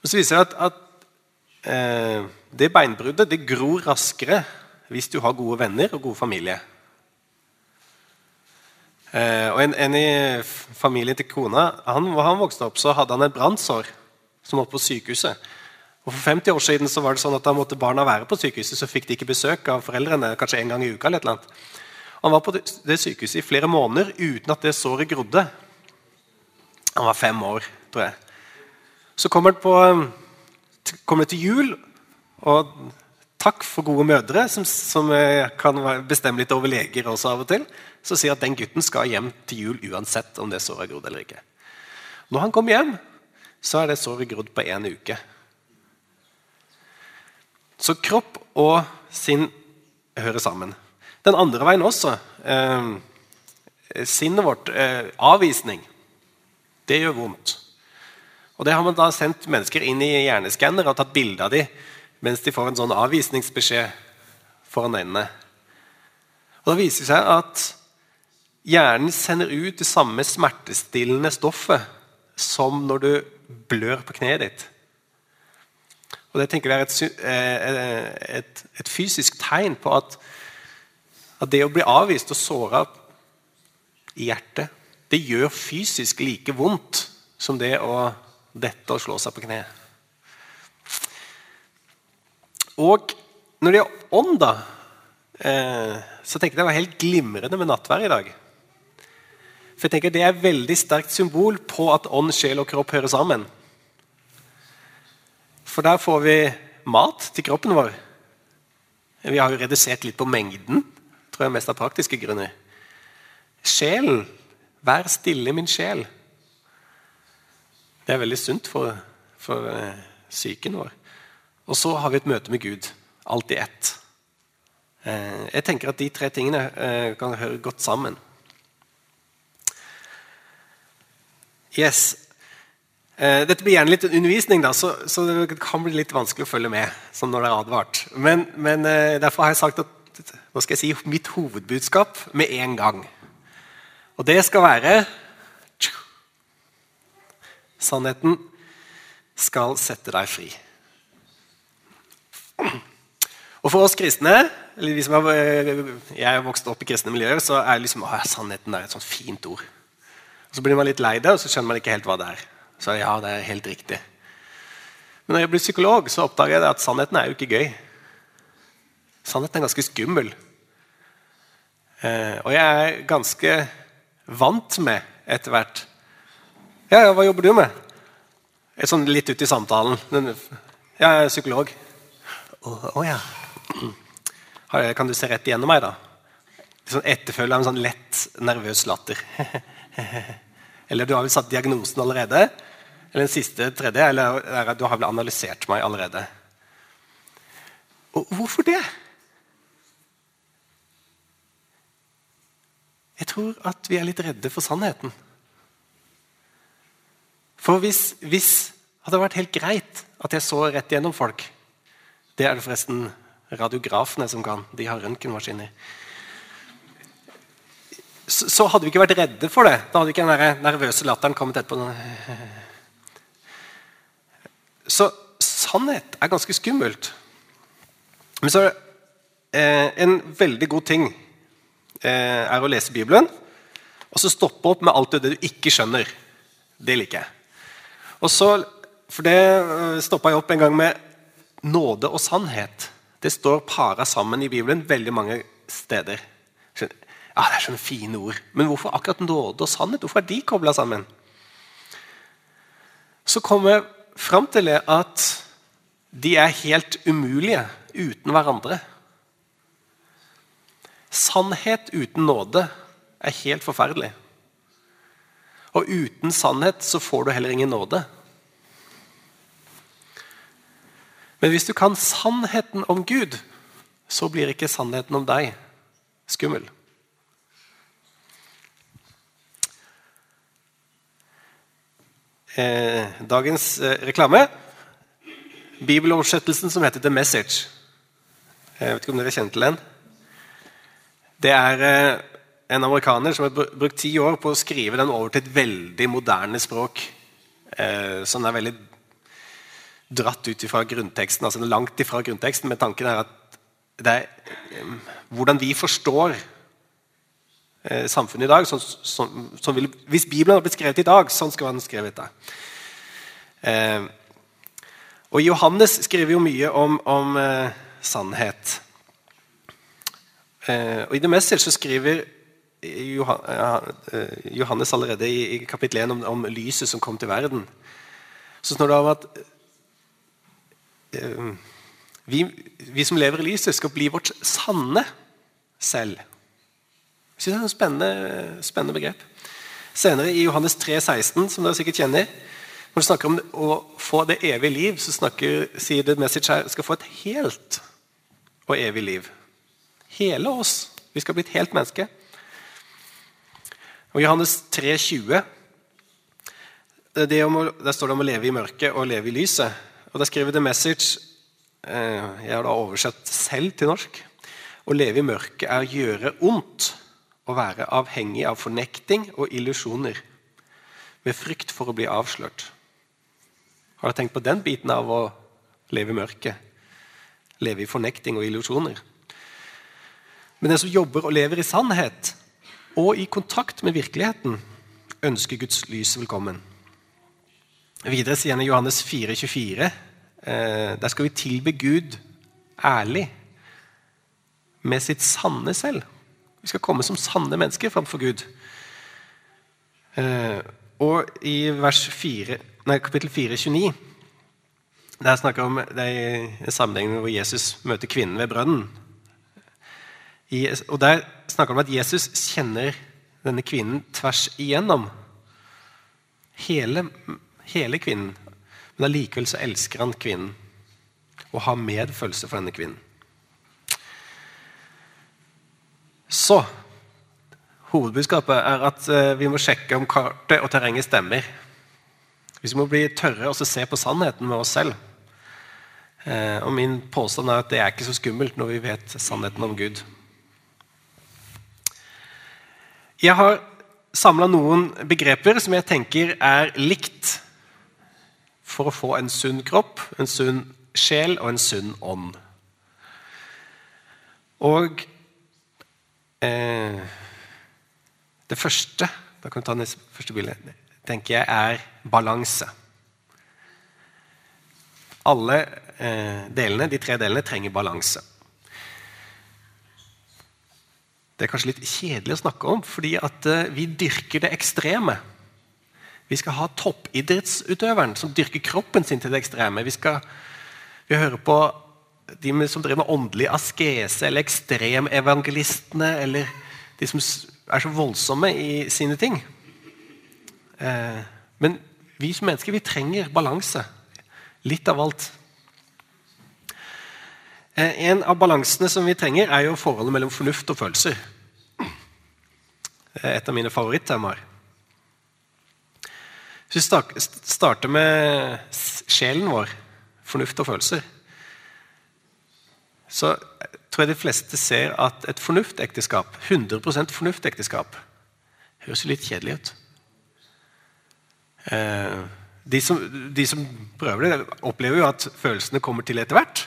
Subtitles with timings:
[0.02, 2.26] Og så viser det at, at eh,
[2.58, 4.42] det beinbruddet det gror raskere
[4.88, 6.56] hvis du har gode venner og god familie.
[9.12, 10.42] Eh, og en, en, i
[10.76, 13.88] familien til kona han, han vokste opp, så hadde han et brannsår
[14.44, 15.48] som var på sykehuset.
[16.04, 18.36] Og For 50 år siden så var det sånn at da måtte barna være på
[18.40, 21.08] sykehuset, så fikk de ikke besøk av foreldrene kanskje en gang i uka.
[21.08, 21.50] eller et eller annet.
[22.22, 25.44] Han var på det, det sykehuset i flere måneder uten at det såret grodde.
[26.96, 28.14] Han var fem år, tror jeg.
[29.18, 29.74] Så kommer det, på,
[31.06, 31.70] kommer til jul,
[32.46, 32.70] og
[33.38, 37.50] takk for gode mødre, som, som, eh, kan bestemme litt over leger også av og
[37.50, 37.66] til,
[38.02, 41.06] så sier at den gutten skal hjem til jul uansett om det såret er grodd
[41.10, 41.42] eller ikke.
[42.34, 42.92] Når han kommer hjem,
[43.62, 45.16] så er det såret grodd på én uke.
[47.78, 48.82] Så kropp og
[49.14, 49.46] sinn
[50.18, 50.74] hører sammen.
[51.26, 52.16] Den andre veien også.
[52.44, 52.90] Eh,
[54.04, 55.80] sinnet vårt, eh, avvisning,
[56.86, 57.58] det gjør vondt.
[58.58, 61.66] Og Det har man da sendt mennesker inn i hjerneskanner og tatt bilde av dem
[62.20, 63.92] mens de får en sånn avvisningsbeskjed
[64.66, 65.28] foran øynene.
[66.64, 67.74] Og Det viser seg at
[68.66, 71.86] hjernen sender ut det samme smertestillende stoffet
[72.38, 73.12] som når du
[73.70, 74.66] blør på kneet ditt.
[76.32, 80.18] Og Det tenker jeg er et, eh, et, et fysisk tegn på at,
[81.38, 82.82] at, det å bli avvist og såra
[84.18, 84.74] i hjertet,
[85.08, 87.06] det gjør fysisk like vondt
[87.40, 88.10] som det å
[88.52, 89.62] dette og slå seg på kne.
[92.78, 93.14] Og
[93.62, 94.52] når det gjelder ånd, da,
[95.38, 98.28] eh, så tenker jeg det var helt glimrende med nattvær i dag.
[99.78, 102.90] For jeg tenker Det er et veldig sterkt symbol på at ånd, sjel og kropp
[102.90, 103.46] hører sammen.
[105.64, 106.38] For der får vi
[106.90, 107.92] mat til kroppen vår.
[109.22, 110.82] Vi har jo redusert litt på mengden,
[111.38, 112.50] tror jeg mest av praktiske grunner.
[113.62, 114.24] Sjelen.
[114.82, 116.02] Vær stille, min sjel.
[118.02, 118.96] Det er veldig sunt for,
[119.38, 119.94] for uh,
[120.30, 120.90] psyken vår.
[121.70, 122.88] Og så har vi et møte med Gud.
[123.30, 123.90] Alt i ett.
[125.06, 128.18] Uh, jeg tenker at de tre tingene uh, kan høre godt sammen.
[131.78, 132.24] Yes.
[133.18, 136.70] Dette blir gjerne litt undervisning, da, så, så, det kan bli litt vanskelig å følge
[136.70, 136.94] med.
[137.14, 138.00] som når det er advart.
[138.14, 138.86] Men, men
[139.18, 143.02] derfor har jeg sagt at nå skal jeg si mitt hovedbudskap med en gang.
[144.18, 144.94] Og det skal være
[147.78, 148.34] Sannheten
[149.38, 150.48] skal sette deg fri.
[153.62, 154.48] Og For oss kristne,
[154.78, 158.02] eller vi som er, eh, jeg er vokst opp i kristne miljøer, så er liksom,
[158.02, 159.62] å, sannheten er et sånt fint ord.
[160.50, 162.28] Og Så blir man litt lei det, og så skjønner man ikke helt hva det
[162.34, 162.44] er.
[162.78, 163.98] Så ja, det er helt riktig.
[165.26, 167.66] Men når jeg blir psykolog, så oppdager jeg at sannheten er jo ikke gøy.
[169.28, 170.32] Sannheten er ganske skummel.
[172.00, 173.54] Eh, og jeg er ganske
[174.38, 175.84] vant med etter hvert
[176.88, 177.72] ja, ja, hva jobber du med?
[178.80, 179.98] Et sånn litt ut i samtalen.
[180.96, 181.68] Jeg er psykolog.
[181.68, 183.18] Å oh, oh, ja.
[184.96, 185.90] Kan du se rett igjennom meg, da?
[186.88, 189.20] Sånn etterfølge av en sånn lett, nervøs latter.
[190.88, 192.46] eller du har vel satt diagnosen allerede?
[193.10, 194.08] Eller den siste tredje?
[194.08, 196.24] Eller du har vel analysert meg allerede?
[198.16, 198.80] Og hvorfor det?
[203.18, 205.12] Jeg tror at vi er litt redde for sannheten.
[207.58, 208.50] For hvis, hvis
[209.02, 211.42] hadde det vært helt greit at jeg så rett gjennom folk
[212.38, 213.08] Det er det forresten
[213.50, 214.62] radiografene som kan.
[214.76, 215.70] De har røntgenmaskiner.
[218.28, 219.78] Så, så, hadde vi ikke vært redde for det.
[219.88, 221.88] Da hadde ikke den nervøse latteren kommet etterpå.
[224.86, 225.08] Så
[225.42, 227.10] sannhet er ganske skummelt.
[228.42, 228.76] Men så er det
[229.58, 231.08] eh, en veldig god ting
[232.06, 233.26] er å lese Bibelen
[234.12, 236.08] Og så stoppe opp med alt det du ikke skjønner.
[236.78, 237.28] Det liker jeg.
[238.22, 238.64] Og så,
[239.08, 240.96] For det øh, stoppa jeg opp en gang med
[241.64, 242.90] nåde og sannhet.
[243.22, 246.20] Det står para sammen i Bibelen veldig mange steder.
[246.80, 248.38] Ja, Det er sånne fine ord.
[248.52, 250.00] Men hvorfor akkurat nåde og sannhet?
[250.00, 251.06] Hvorfor er de kobla sammen?
[253.24, 253.82] Så kommer jeg
[254.16, 255.24] fram til at
[256.10, 258.78] de er helt umulige uten hverandre.
[261.10, 262.66] Sannhet uten nåde
[263.18, 264.12] er helt forferdelig.
[265.76, 268.02] Og uten sannhet så får du heller ingen nåde.
[271.40, 273.38] Men hvis du kan sannheten om Gud,
[274.08, 275.52] så blir ikke sannheten om deg
[276.28, 276.66] skummel.
[282.58, 284.48] Eh, dagens eh, reklame.
[285.86, 287.68] Bibeloversettelsen som heter The Message.
[288.80, 289.78] Jeg vet ikke om dere kjenner til den?
[291.38, 292.18] Det er eh,
[292.74, 296.08] en amerikaner som har brukt ti år på å skrive den over til et veldig
[296.10, 297.04] moderne språk.
[297.78, 298.72] Så som er veldig
[300.08, 302.68] dratt ut fra grunnteksten, altså langt ifra grunnteksten.
[302.68, 303.58] med tanken er at
[303.98, 304.26] det er
[304.72, 304.86] eh,
[305.28, 306.34] hvordan vi forstår
[307.82, 311.30] eh, samfunnet i dag som, som, som vil, Hvis Bibelen hadde blitt skrevet i dag,
[311.30, 312.28] sånn skulle den skrevet da.
[313.62, 314.06] Eh,
[315.30, 318.78] og Johannes skriver jo mye om, om eh, sannhet.
[320.68, 322.24] Eh, og I det meste så skriver
[322.82, 323.16] eh,
[324.52, 327.64] Johannes allerede i, kapittel 1 om, om, lyset som kom til verden.
[328.62, 329.24] Så står det om at
[331.16, 331.54] eh,
[332.26, 332.44] vi,
[332.78, 335.04] vi, som lever i lyset, skal bli vårt sanne
[335.78, 336.18] selv.
[337.38, 339.22] Jeg synes Det er et spennende, spennende begrep.
[339.94, 342.26] Senere i Johannes 3, 16, som dere sikkert kjenner,
[342.94, 346.68] når det snakker om å få det evige liv, så snakker, sier det message her
[346.68, 347.80] skal få et helt
[348.66, 349.28] og evig liv.
[350.18, 350.90] Hele oss.
[351.14, 352.08] Vi skal bli et helt menneske.
[354.16, 355.42] Og Johannes 3, 20,
[357.14, 359.74] Der står det om å leve i mørket og leve i lyset.
[360.12, 361.18] Og Der skriver The Message
[361.86, 364.18] eh, Jeg har da oversett selv til norsk.
[364.86, 366.94] Å leve i mørket er å gjøre ondt.
[367.46, 370.18] Å være avhengig av fornekting og illusjoner.
[371.22, 372.72] Med frykt for å bli avslørt.
[374.02, 375.20] Har du tenkt på den biten av å
[375.94, 376.54] leve i mørket?
[377.62, 378.98] Leve i fornekting og illusjoner?
[380.60, 382.34] Men den som jobber og lever i sannhet
[382.98, 384.58] og i kontakt med virkeligheten,
[385.22, 386.58] ønsker Guds lys velkommen.
[388.06, 392.18] Videre sier han i Johannes 4, 24, eh, der skal vi tilbe Gud
[392.84, 393.28] ærlig,
[394.82, 396.02] med sitt sanne selv.
[396.62, 398.44] Vi skal komme som sanne mennesker framfor Gud.
[400.18, 400.60] Eh,
[401.02, 403.92] og i vers 4, nei, kapittel 4, 29
[405.22, 408.88] Der snakker om det er sammenhengen hvor Jesus møter kvinnen ved brønnen.
[410.88, 412.96] Og Der snakker han om at Jesus kjenner
[413.44, 415.08] denne kvinnen tvers igjennom.
[416.68, 417.08] Hele,
[417.68, 418.32] hele kvinnen.
[418.96, 420.54] Men allikevel så elsker han kvinnen
[421.52, 422.98] og har medfølelse for denne kvinnen.
[426.28, 426.60] Så
[427.88, 431.46] Hovedbudskapet er at eh, vi må sjekke om kartet og terrenget stemmer.
[432.60, 434.92] Vi må bli tørre og se på sannheten med oss selv.
[436.26, 439.64] Eh, og Min påstand er at det er ikke så skummelt når vi vet sannheten
[439.64, 440.02] om Gud.
[443.18, 443.56] Jeg har
[444.14, 447.40] samla noen begreper som jeg tenker er likt
[448.62, 450.60] for å få en sunn kropp, en sunn
[450.94, 452.36] sjel og en sunn ånd.
[454.62, 455.02] Og
[456.46, 457.02] eh,
[458.46, 459.10] det første
[459.42, 460.54] da kan vi ta neste første bilde,
[461.06, 462.70] tenker jeg er balanse.
[465.26, 465.58] Alle
[465.98, 468.22] eh, delene, de tre delene trenger balanse.
[471.38, 475.14] Det er kanskje litt kjedelig å snakke om, fordi eh, vi dyrker det ekstreme.
[476.28, 479.86] Vi skal ha toppidrettsutøveren som dyrker kroppen sin til det ekstreme.
[479.86, 480.18] Vi skal
[481.08, 481.56] vi hører på
[482.42, 486.50] de som driver med åndelig askese, eller ekstremevangelistene, eller
[487.00, 487.22] de som
[487.72, 489.38] er så voldsomme i sine ting.
[490.76, 491.22] Eh,
[491.64, 491.78] men
[492.20, 493.86] vi som mennesker vi trenger balanse.
[494.68, 495.30] Litt av alt.
[497.78, 501.18] Eh, en av balansene som vi trenger, er jo forholdet mellom fornuft og følelser.
[503.22, 504.40] Et av mine favorittemaer.
[506.68, 508.58] Hvis vi starter med
[509.08, 509.70] sjelen vår,
[510.26, 511.06] fornuft og følelser,
[513.08, 513.30] så
[513.88, 517.96] tror jeg de fleste ser at et fornuftekteskap, 100% fornuftekteskap,
[518.84, 519.70] høres litt kjedelig ut.
[521.72, 522.18] Eh,
[522.68, 523.00] de som,
[523.34, 523.62] de som,
[523.98, 526.66] prøver det, opplever jo at følelsene kommer til etter hvert.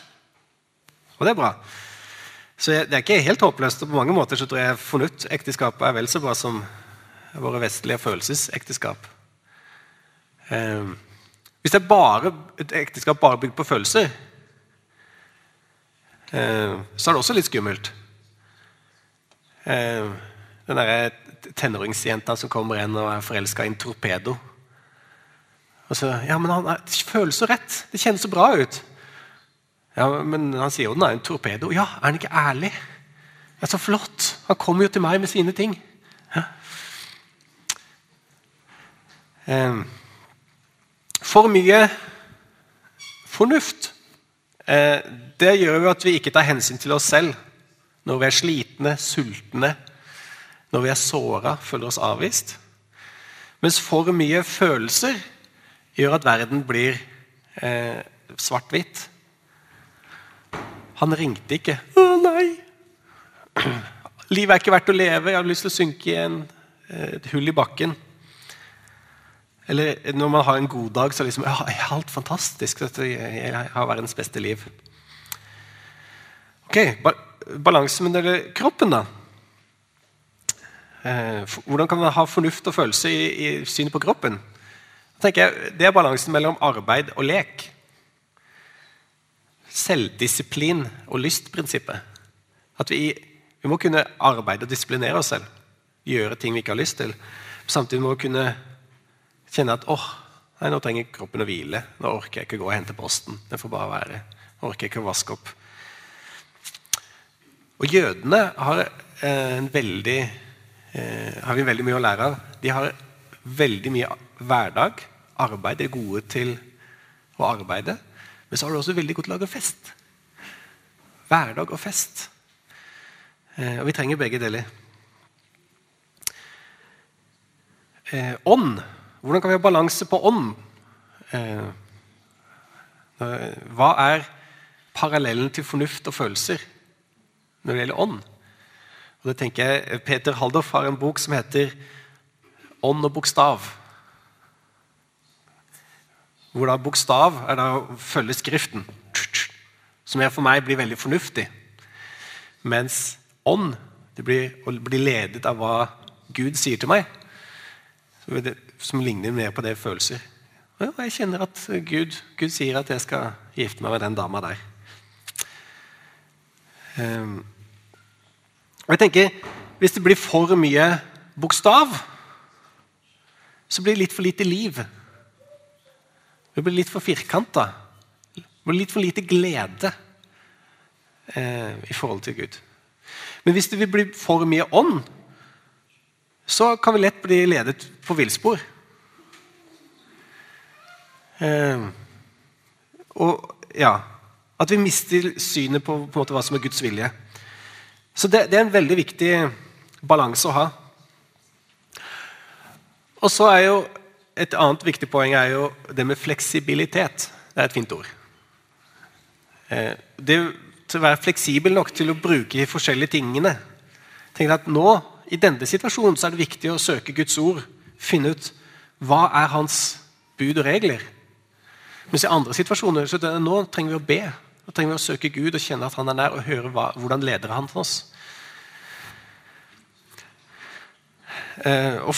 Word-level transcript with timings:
Og 1.22 1.28
det 1.28 1.36
er 1.36 1.38
bra. 1.38 1.54
Så 2.58 2.74
det 2.90 2.96
er 2.98 3.04
ikke 3.04 3.22
helt 3.22 3.42
håpløst. 3.46 3.84
og 3.84 3.90
På 3.90 4.00
mange 4.00 4.14
måter 4.14 4.36
så 4.36 4.48
tror 4.50 4.58
jeg 4.58 4.80
fornuftekteskapet 4.82 5.86
er 5.86 5.94
vel 5.94 6.10
så 6.10 6.22
bra 6.22 6.34
som 6.38 6.64
våre 7.38 7.62
vestlige 7.62 8.02
følelsesekteskap. 8.02 9.06
Eh, 10.50 10.90
hvis 11.62 11.72
det 11.76 11.82
er 11.84 11.88
bare 11.88 12.34
et 12.60 12.74
ekteskap 12.82 13.22
bare 13.22 13.38
bygd 13.38 13.54
på 13.56 13.68
følelser, 13.70 14.10
eh, 16.34 16.76
så 16.98 17.10
er 17.10 17.14
det 17.14 17.22
også 17.22 17.38
litt 17.38 17.50
skummelt. 17.50 17.94
Eh, 19.66 20.10
den 20.68 20.82
derre 20.82 21.12
tenåringsjenta 21.54 22.36
som 22.36 22.50
kommer 22.50 22.82
inn 22.82 22.98
og 22.98 23.14
er 23.14 23.26
forelska 23.26 23.66
i 23.66 23.74
en 23.74 23.78
torpedo. 23.78 24.38
Og 25.90 25.98
så, 25.98 26.16
ja, 26.26 26.38
men 26.42 26.50
han 26.50 26.74
er, 26.74 26.82
føles 27.06 27.38
så 27.38 27.46
rett. 27.46 27.86
Det 27.92 28.02
kjennes 28.02 28.26
så 28.26 28.32
bra 28.32 28.56
ut. 28.58 28.82
Ja, 29.98 30.08
Men 30.24 30.54
han 30.54 30.72
sier 30.72 30.90
jo 30.90 30.96
den 30.96 31.04
er 31.04 31.18
en 31.18 31.24
torpedo. 31.26 31.72
Ja, 31.72 31.84
er 32.00 32.06
han 32.06 32.20
ikke 32.20 32.32
ærlig? 32.32 32.72
Det 33.60 33.68
er 33.68 33.72
så 33.74 33.78
flott. 33.78 34.38
Han 34.48 34.56
kommer 34.56 34.88
jo 34.88 34.90
til 34.90 35.04
meg 35.04 35.20
med 35.20 35.30
sine 35.30 35.52
ting. 35.52 35.76
Ja. 36.36 36.44
For 41.22 41.48
mye 41.52 41.90
fornuft 43.28 43.92
eh, 44.68 45.02
det 45.40 45.58
gjør 45.60 45.84
jo 45.84 45.90
at 45.92 46.06
vi 46.06 46.16
ikke 46.18 46.34
tar 46.34 46.48
hensyn 46.48 46.80
til 46.80 46.94
oss 46.96 47.10
selv 47.12 47.34
når 48.08 48.18
vi 48.18 48.26
er 48.26 48.34
slitne, 48.34 48.96
sultne, 48.98 49.76
når 50.72 50.82
vi 50.82 50.90
er 50.90 50.98
såra, 50.98 51.56
føler 51.62 51.92
oss 51.92 52.00
avvist. 52.02 52.56
Mens 53.62 53.78
for 53.82 54.10
mye 54.16 54.42
følelser 54.44 55.20
gjør 55.98 56.18
at 56.18 56.26
verden 56.26 56.64
blir 56.66 56.98
eh, 57.62 58.02
svart-hvitt. 58.42 59.11
Han 61.02 61.18
ringte 61.18 61.58
ikke. 61.58 61.80
'Å, 61.98 62.06
nei!' 62.22 62.60
Livet 64.32 64.54
er 64.54 64.62
ikke 64.62 64.72
verdt 64.72 64.92
å 64.94 64.96
leve. 64.96 65.32
Jeg 65.34 65.40
har 65.40 65.48
lyst 65.48 65.66
til 65.66 65.72
å 65.72 65.76
synke 65.76 66.08
i 66.08 66.16
en, 66.22 66.38
et 66.88 67.26
hull 67.34 67.52
i 67.52 67.56
bakken. 67.56 67.96
Eller 69.68 70.14
når 70.16 70.30
man 70.32 70.46
har 70.46 70.60
en 70.60 70.70
god 70.72 70.92
dag, 70.96 71.14
så 71.14 71.26
liksom, 71.28 71.44
ja, 71.48 71.58
er 71.68 71.92
alt 71.92 72.12
fantastisk. 72.12 72.82
Jeg 73.02 73.52
har 73.74 73.90
verdens 73.90 74.16
beste 74.16 74.40
liv. 74.40 74.64
Ok, 76.70 76.78
Balansen 77.60 78.08
med 78.08 78.54
kroppen, 78.56 78.94
da. 78.94 79.04
Eh, 81.04 81.44
hvordan 81.66 81.88
kan 81.90 81.98
man 81.98 82.14
ha 82.14 82.26
fornuft 82.30 82.68
og 82.70 82.76
følelse 82.78 83.10
i, 83.10 83.28
i 83.32 83.66
synet 83.66 83.92
på 83.92 84.00
kroppen? 84.00 84.38
Jeg, 85.24 85.74
det 85.78 85.86
er 85.86 85.94
balansen 85.94 86.34
mellom 86.34 86.58
arbeid 86.62 87.12
og 87.16 87.26
lek. 87.26 87.68
Selvdisiplin 89.72 90.84
og 91.08 91.22
lystprinsippet. 91.24 92.08
At 92.82 92.92
vi, 92.92 93.12
vi, 93.14 93.70
må 93.70 93.78
kunne 93.80 94.04
arbeide 94.20 94.68
og 94.68 94.72
disiplinere 94.72 95.22
oss 95.22 95.32
selv. 95.34 95.48
Gjøre 96.08 96.36
ting 96.40 96.56
vi 96.56 96.64
ikke 96.64 96.74
har 96.74 96.82
lyst 96.82 97.00
til. 97.00 97.14
Samtidig 97.68 98.02
må 98.04 98.16
vi 98.16 98.26
kunne 98.26 98.46
kjenne 99.52 99.78
at 99.78 99.88
åh, 99.92 100.06
nei, 100.60 100.72
nå 100.74 100.82
trenger 100.84 101.12
kroppen 101.14 101.44
å 101.44 101.48
hvile. 101.48 101.84
Nå 102.02 102.14
orker 102.20 102.42
jeg 102.42 102.50
ikke 102.50 102.60
gå 102.62 102.68
og 102.68 102.76
hente 102.76 102.98
posten. 102.98 103.40
Det 103.50 103.60
får 103.62 103.72
bare 103.72 103.92
være. 103.94 104.22
Nå 104.60 104.72
orker 104.72 104.88
jeg 104.88 104.94
ikke 104.94 105.04
å 105.04 105.10
vaske 105.10 105.38
opp. 105.38 105.54
Og 107.82 107.90
Jødene 107.90 108.42
har, 108.58 108.84
eh, 109.22 109.58
en 109.58 109.70
veldig, 109.70 110.20
eh, 110.94 111.42
har 111.44 111.56
vi 111.56 111.64
veldig 111.64 111.86
mye 111.86 111.98
å 111.98 112.06
lære 112.06 112.28
av. 112.28 112.40
De 112.62 112.70
har 112.70 112.94
veldig 113.46 113.92
mye 113.92 114.08
hverdag, 114.38 115.02
arbeid. 115.40 115.82
Er 115.82 115.88
gode 115.88 116.22
til 116.28 116.60
å 117.40 117.58
arbeide. 117.58 117.98
Men 118.52 118.60
så 118.60 118.68
har 118.68 118.74
du 118.76 118.82
også 118.82 118.94
veldig 118.98 119.16
godt 119.16 119.30
til 119.30 119.32
å 119.32 119.38
lage 119.38 119.48
fest. 119.48 119.94
Hverdag 121.32 121.72
og 121.72 121.80
fest. 121.80 122.26
Eh, 123.56 123.80
og 123.80 123.86
vi 123.88 123.96
trenger 123.96 124.20
begge 124.20 124.40
deler. 124.44 124.68
Eh, 128.12 128.36
ånd 128.44 128.82
hvordan 129.22 129.42
kan 129.42 129.52
vi 129.52 129.56
ha 129.56 129.62
balanse 129.62 130.06
på 130.10 130.18
ånd? 130.28 130.56
Eh, 131.32 131.68
hva 133.78 133.90
er 134.02 134.24
parallellen 134.98 135.52
til 135.54 135.64
fornuft 135.64 136.10
og 136.10 136.16
følelser 136.18 136.64
når 137.62 137.72
det 137.72 137.84
gjelder 137.84 138.02
ånd? 138.02 138.16
Og 139.22 139.30
det 139.30 139.36
tenker 139.38 139.70
jeg, 139.70 140.02
Peter 140.08 140.34
Haldorf 140.40 140.74
har 140.74 140.90
en 140.90 140.98
bok 140.98 141.22
som 141.22 141.38
heter 141.38 141.72
'Ånd 142.82 143.06
og 143.06 143.14
bokstav'. 143.14 143.81
Hvor 146.52 146.68
da 146.68 146.76
bokstav 146.78 147.38
er 147.48 147.58
da 147.60 147.68
å 147.78 147.98
følge 148.00 148.36
Skriften, 148.36 148.84
som 150.06 150.24
for 150.32 150.44
meg 150.44 150.66
blir 150.66 150.80
veldig 150.80 150.98
fornuftig. 151.00 151.48
Mens 152.68 153.18
ånd 153.48 153.78
det 154.18 154.26
blir 154.28 154.68
å 154.68 154.74
bli 154.76 155.00
ledet 155.00 155.48
av 155.48 155.58
hva 155.58 155.76
Gud 156.36 156.60
sier 156.60 156.80
til 156.80 156.92
meg 156.92 157.08
som 158.82 159.02
ligner 159.02 159.34
mer 159.34 159.52
på 159.56 159.64
det 159.66 159.78
følelser. 159.80 160.20
Og 160.82 160.98
jeg 161.04 161.14
kjenner 161.14 161.44
at 161.46 161.60
Gud, 161.86 162.16
Gud, 162.38 162.50
sier 162.50 162.80
at 162.80 162.90
jeg 162.90 163.04
skal 163.04 163.34
gifte 163.56 163.84
meg 163.84 163.94
med 163.94 164.02
den 164.02 164.18
dama 164.18 164.42
der. 164.42 164.62
Um, 166.98 167.46
og 168.88 168.96
jeg 168.96 169.00
tenker, 169.06 169.30
Hvis 169.80 169.92
det 169.92 170.04
blir 170.04 170.16
for 170.16 170.56
mye 170.56 171.00
bokstav, 171.42 171.90
så 173.70 173.82
blir 173.82 173.96
det 173.96 174.04
litt 174.04 174.14
for 174.14 174.22
lite 174.22 174.46
liv. 174.46 174.78
Det 176.56 176.64
blir 176.64 176.76
litt 176.82 176.92
for 176.92 177.04
firkanta. 177.04 177.70
Det 178.36 178.44
blir 178.68 178.82
litt 178.82 178.92
for 178.92 179.04
lite 179.04 179.24
glede 179.24 179.92
eh, 181.34 181.78
i 181.88 181.96
forhold 181.96 182.24
til 182.26 182.36
Gud. 182.42 182.58
Men 183.46 183.56
hvis 183.56 183.72
det 183.72 183.80
vil 183.80 183.92
bli 183.92 184.06
for 184.16 184.44
mye 184.46 184.68
ånd, 184.76 185.00
så 186.46 186.76
kan 186.78 186.94
vi 186.96 187.06
lett 187.06 187.22
bli 187.24 187.46
ledet 187.48 187.88
på 188.04 188.18
villspor. 188.20 188.60
Eh, 191.42 191.88
og 193.18 193.48
ja 193.76 193.96
At 194.62 194.70
vi 194.70 194.78
mister 194.78 195.32
synet 195.42 195.82
på, 195.82 195.96
på 196.06 196.20
måte, 196.20 196.36
hva 196.36 196.44
som 196.46 196.54
er 196.54 196.62
Guds 196.62 196.84
vilje. 196.84 197.08
Så 198.14 198.28
det, 198.30 198.44
det 198.52 198.60
er 198.60 198.68
en 198.68 198.74
veldig 198.76 198.98
viktig 199.00 199.32
balanse 200.06 200.46
å 200.46 200.54
ha. 200.54 200.66
Og 203.22 203.32
så 203.34 203.48
er 203.50 203.64
jo 203.64 203.80
Et 204.42 204.58
annet 204.58 204.86
viktig 204.86 205.10
poeng 205.12 205.36
er 205.38 205.54
jo 205.54 205.70
det 205.94 206.06
med 206.08 206.18
fleksibilitet. 206.18 207.28
Det 207.54 207.62
er 207.62 207.70
et 207.70 207.76
fint 207.76 207.92
ord. 207.94 208.08
Eh, 209.70 209.94
det 210.18 210.40
å 210.42 211.02
være 211.04 211.22
fleksibel 211.22 211.76
nok 211.76 211.94
til 211.96 212.12
å 212.12 212.18
bruke 212.20 212.58
de 212.58 212.68
forskjellige 212.68 213.16
tingene. 213.18 213.54
Tenk 214.36 214.52
at 214.52 214.68
nå, 214.68 215.00
I 215.32 215.38
denne 215.40 215.64
situasjonen 215.64 216.18
så 216.20 216.28
er 216.28 216.34
det 216.34 216.42
viktig 216.42 216.74
å 216.74 216.80
søke 216.82 217.14
Guds 217.16 217.38
ord. 217.40 217.62
Finne 217.96 218.34
ut 218.34 218.50
hva 219.00 219.30
er 219.40 219.54
hans 219.54 219.78
bud 220.36 220.60
og 220.60 220.66
regler. 220.68 221.06
Mens 222.12 222.26
i 222.26 222.32
andre 222.32 222.56
situasjoner 222.58 223.08
så 223.08 223.20
det, 223.22 223.32
nå 223.40 223.62
trenger 223.72 223.96
vi 223.96 224.00
å 224.02 224.08
be. 224.10 224.20
Nå 224.66 224.74
trenger 224.76 224.92
vi 224.92 225.00
å 225.00 225.06
søke 225.06 225.32
Gud 225.32 225.56
og 225.56 225.64
kjenne 225.64 225.88
at 225.88 225.96
han 225.96 226.12
er 226.12 226.18
nær, 226.20 226.36
og 226.36 226.44
høre 226.50 226.72
hva, 226.74 226.90
hvordan 227.00 227.24
leder 227.24 227.54
han 227.56 227.70
for 227.72 227.86
oss. 227.86 227.94
Eh, 231.64 232.02
og 232.04 232.16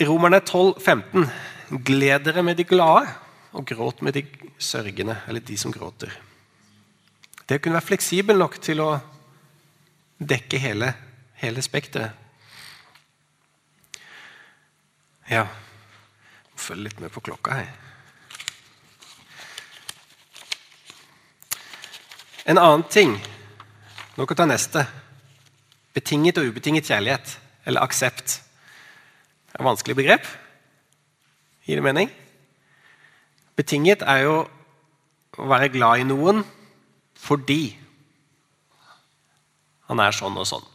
Romerne 0.00 0.40
12, 0.40 0.74
15. 0.80 1.30
Gled 1.68 2.22
dere 2.22 2.42
med 2.42 2.56
de 2.56 2.64
glade, 2.64 3.08
og 3.52 3.66
gråt 3.66 4.02
med 4.02 4.14
de 4.14 4.22
sørgende, 4.58 5.16
eller 5.26 5.40
de 5.40 5.56
som 5.58 5.72
gråter. 5.74 6.12
Det 7.48 7.58
å 7.58 7.62
kunne 7.64 7.78
være 7.78 7.88
fleksibel 7.88 8.38
nok 8.38 8.60
til 8.62 8.82
å 8.84 8.92
dekke 10.18 10.60
hele, 10.62 10.92
hele 11.42 11.62
spekteret. 11.64 12.26
Ja 15.28 15.44
Følg 16.58 16.88
litt 16.88 17.00
med 17.02 17.12
på 17.12 17.20
klokka 17.22 17.58
her. 17.58 17.68
En 22.48 22.58
annen 22.58 22.86
ting 22.90 23.12
Nå 24.16 24.26
kan 24.26 24.34
vi 24.34 24.38
ta 24.40 24.46
neste. 24.48 24.82
Betinget 25.94 26.40
og 26.40 26.48
ubetinget 26.50 26.88
kjærlighet, 26.90 27.36
eller 27.70 27.84
aksept. 27.86 28.40
Det 29.48 29.56
er 29.56 29.62
et 29.64 29.68
vanskelig 29.68 29.96
begrep. 29.96 30.26
Gir 31.64 31.80
det 31.80 31.84
mening? 31.84 32.10
Betinget 33.56 34.04
er 34.06 34.22
jo 34.26 34.34
å 35.38 35.48
være 35.48 35.70
glad 35.72 36.02
i 36.02 36.06
noen 36.08 36.44
fordi 37.18 37.72
han 39.88 40.02
er 40.04 40.14
sånn 40.14 40.36
og 40.38 40.46
sånn. 40.46 40.66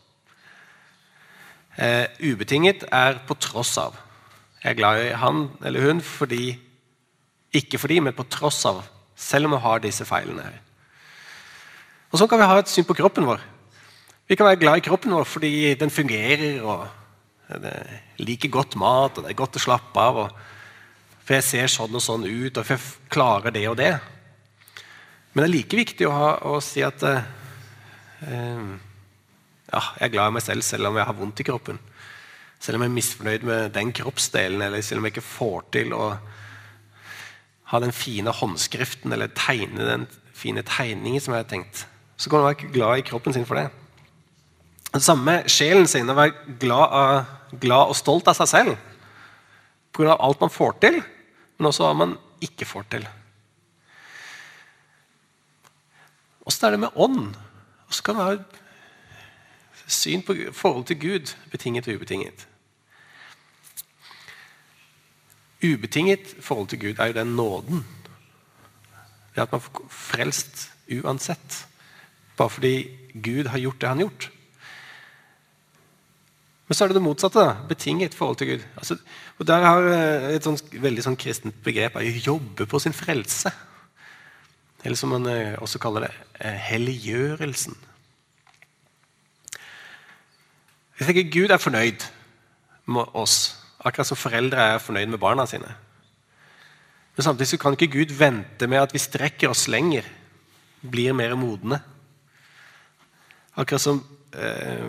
Uh, 1.77 2.05
ubetinget 2.21 2.83
er 2.93 3.21
på 3.27 3.37
tross 3.41 3.77
av. 3.81 3.95
Jeg 4.63 4.73
er 4.73 4.79
glad 4.79 5.01
i 5.01 5.13
han 5.21 5.45
eller 5.65 5.87
hun 5.87 6.01
fordi 6.05 6.57
ikke 7.53 7.77
fordi, 7.77 7.99
men 8.01 8.17
på 8.17 8.25
tross 8.33 8.63
av. 8.65 8.81
Selv 9.15 9.45
om 9.45 9.53
vi 9.53 9.61
har 9.61 9.81
disse 9.81 10.05
feilene. 10.09 10.41
her. 10.41 10.61
Og 12.11 12.19
Sånn 12.19 12.29
kan 12.29 12.41
vi 12.41 12.49
ha 12.49 12.57
et 12.59 12.69
syn 12.69 12.85
på 12.85 12.97
kroppen 12.97 13.25
vår. 13.29 13.41
Vi 14.29 14.37
kan 14.37 14.47
være 14.47 14.61
glad 14.61 14.81
i 14.81 14.85
kroppen 14.85 15.13
vår 15.13 15.25
fordi 15.29 15.73
den 15.77 15.93
fungerer, 15.93 16.61
og 16.65 16.87
det 17.47 17.71
er 17.71 18.23
like 18.23 18.49
godt 18.51 18.77
mat, 18.79 19.17
og 19.17 19.25
det 19.25 19.33
er 19.33 19.39
godt 19.39 19.59
å 19.59 19.63
slappe 19.63 19.99
av. 19.99 20.23
For 21.23 21.37
jeg 21.37 21.47
ser 21.47 21.71
sånn 21.71 21.95
og 21.95 22.03
sånn 22.03 22.25
ut, 22.27 22.57
og 22.57 22.65
for 22.65 22.75
jeg 22.75 23.11
klarer 23.13 23.53
det 23.55 23.65
og 23.69 23.77
det. 23.79 23.93
Men 25.33 25.43
det 25.43 25.47
er 25.47 25.55
like 25.55 25.79
viktig 25.79 26.07
å, 26.07 26.13
ha, 26.13 26.31
å 26.45 26.59
si 26.63 26.83
at 26.85 27.03
eh, 27.07 27.23
ja, 29.73 29.81
jeg 29.81 30.05
er 30.07 30.13
glad 30.13 30.29
i 30.29 30.35
meg 30.37 30.45
selv 30.45 30.65
selv 30.67 30.89
om 30.89 30.99
jeg 30.99 31.09
har 31.09 31.17
vondt 31.17 31.41
i 31.41 31.47
kroppen. 31.47 31.79
Selv 32.63 32.77
om 32.77 32.85
jeg 32.85 32.91
er 32.91 32.97
misfornøyd 32.97 33.47
med 33.47 33.73
den 33.75 33.91
kroppsdelen, 33.95 34.61
eller 34.61 34.85
selv 34.85 35.01
om 35.01 35.07
jeg 35.07 35.17
ikke 35.17 35.25
får 35.25 35.65
til 35.75 35.95
å 35.97 36.03
ha 37.73 37.79
den 37.81 37.95
fine 37.95 38.29
håndskriften 38.37 39.15
eller 39.15 39.33
tegne 39.33 39.87
den 39.87 40.05
fine 40.37 40.61
tegningen 40.67 41.23
som 41.23 41.33
jeg 41.33 41.45
har 41.45 41.49
tenkt, 41.49 41.85
så 42.17 42.29
kan 42.29 42.43
man 42.43 42.51
være 42.51 42.69
glad 42.75 43.01
i 43.01 43.07
kroppen 43.07 43.33
sin 43.35 43.47
for 43.49 43.57
det. 43.57 43.67
Det 44.93 45.01
samme 45.01 45.39
sjelen 45.49 45.87
sin. 45.89 46.09
Å 46.09 46.17
være 46.17 46.57
glad, 46.61 47.25
glad, 47.61 47.89
og 47.89 47.97
stolt 47.97 48.29
av 48.29 48.37
seg 48.37 48.51
selv 48.51 48.75
pga. 49.93 50.15
alt 50.17 50.41
man 50.41 50.49
får 50.53 50.77
til, 50.81 51.01
men 51.57 51.69
også 51.69 51.85
hva 51.85 51.93
man 51.97 52.15
ikke 52.41 52.65
får 52.65 52.85
til. 52.95 53.07
Åssen 56.45 56.67
er 56.67 56.75
det 56.75 56.79
med 56.83 56.97
ånd? 56.99 57.37
Åssen 57.89 58.05
kan 58.05 58.17
det 58.19 58.25
være 58.25 59.87
syn 59.87 60.23
på 60.25 60.35
forhold 60.53 60.85
til 60.89 60.99
Gud, 60.99 61.35
betinget 61.51 61.87
og 61.87 62.01
ubetinget? 62.01 62.47
Ubetinget 65.63 66.35
forhold 66.41 66.67
til 66.67 66.79
Gud 66.79 66.99
er 66.99 67.11
jo 67.11 67.19
den 67.21 67.35
nåden. 67.37 67.85
Det 69.35 69.41
at 69.41 69.51
man 69.51 69.61
får 69.61 69.85
frelst 69.89 70.69
uansett. 70.91 71.67
Bare 72.37 72.49
fordi 72.49 72.75
Gud 73.13 73.47
har 73.47 73.57
gjort 73.57 73.81
det 73.81 73.89
han 73.89 73.97
har 73.97 74.09
gjort. 74.09 74.31
Men 76.67 76.77
så 76.77 76.85
er 76.85 76.91
det 76.91 76.97
det 76.97 77.03
motsatte. 77.03 77.39
da, 77.39 77.55
Betinget 77.67 78.15
forhold 78.15 78.37
til 78.39 78.47
Gud. 78.53 78.65
Altså, 78.77 78.97
og 79.37 79.47
Der 79.47 79.65
har 79.65 79.87
eh, 79.91 80.35
et 80.35 80.43
sånt, 80.43 80.63
veldig 80.71 81.03
sånn 81.03 81.19
kristent 81.19 81.57
begrep 81.63 81.97
å 81.99 82.03
jobbe 82.03 82.67
på 82.69 82.79
sin 82.79 82.95
frelse. 82.95 83.51
Eller 84.83 84.99
som 84.99 85.11
man 85.15 85.27
eh, 85.27 85.55
også 85.59 85.79
kaller 85.79 86.07
det, 86.07 86.13
eh, 86.39 86.59
helliggjørelsen. 86.71 87.75
Jeg 90.99 91.07
tenker 91.07 91.31
Gud 91.33 91.51
er 91.51 91.59
fornøyd 91.59 92.05
med 92.85 93.15
oss, 93.17 93.55
akkurat 93.79 94.07
som 94.07 94.19
foreldre 94.19 94.67
er 94.75 94.83
fornøyd 94.83 95.09
med 95.11 95.19
barna 95.19 95.45
sine. 95.49 95.71
Men 97.15 97.25
samtidig 97.27 97.47
så 97.53 97.59
kan 97.61 97.75
ikke 97.75 97.91
Gud 97.93 98.13
vente 98.17 98.67
med 98.67 98.81
at 98.81 98.93
vi 98.93 99.01
strekker 99.01 99.51
oss 99.51 99.67
lenger, 99.67 100.05
blir 100.81 101.15
mer 101.15 101.35
modne. 101.39 101.79
Akkurat 103.55 103.83
som 103.83 103.99
eh, 104.33 104.87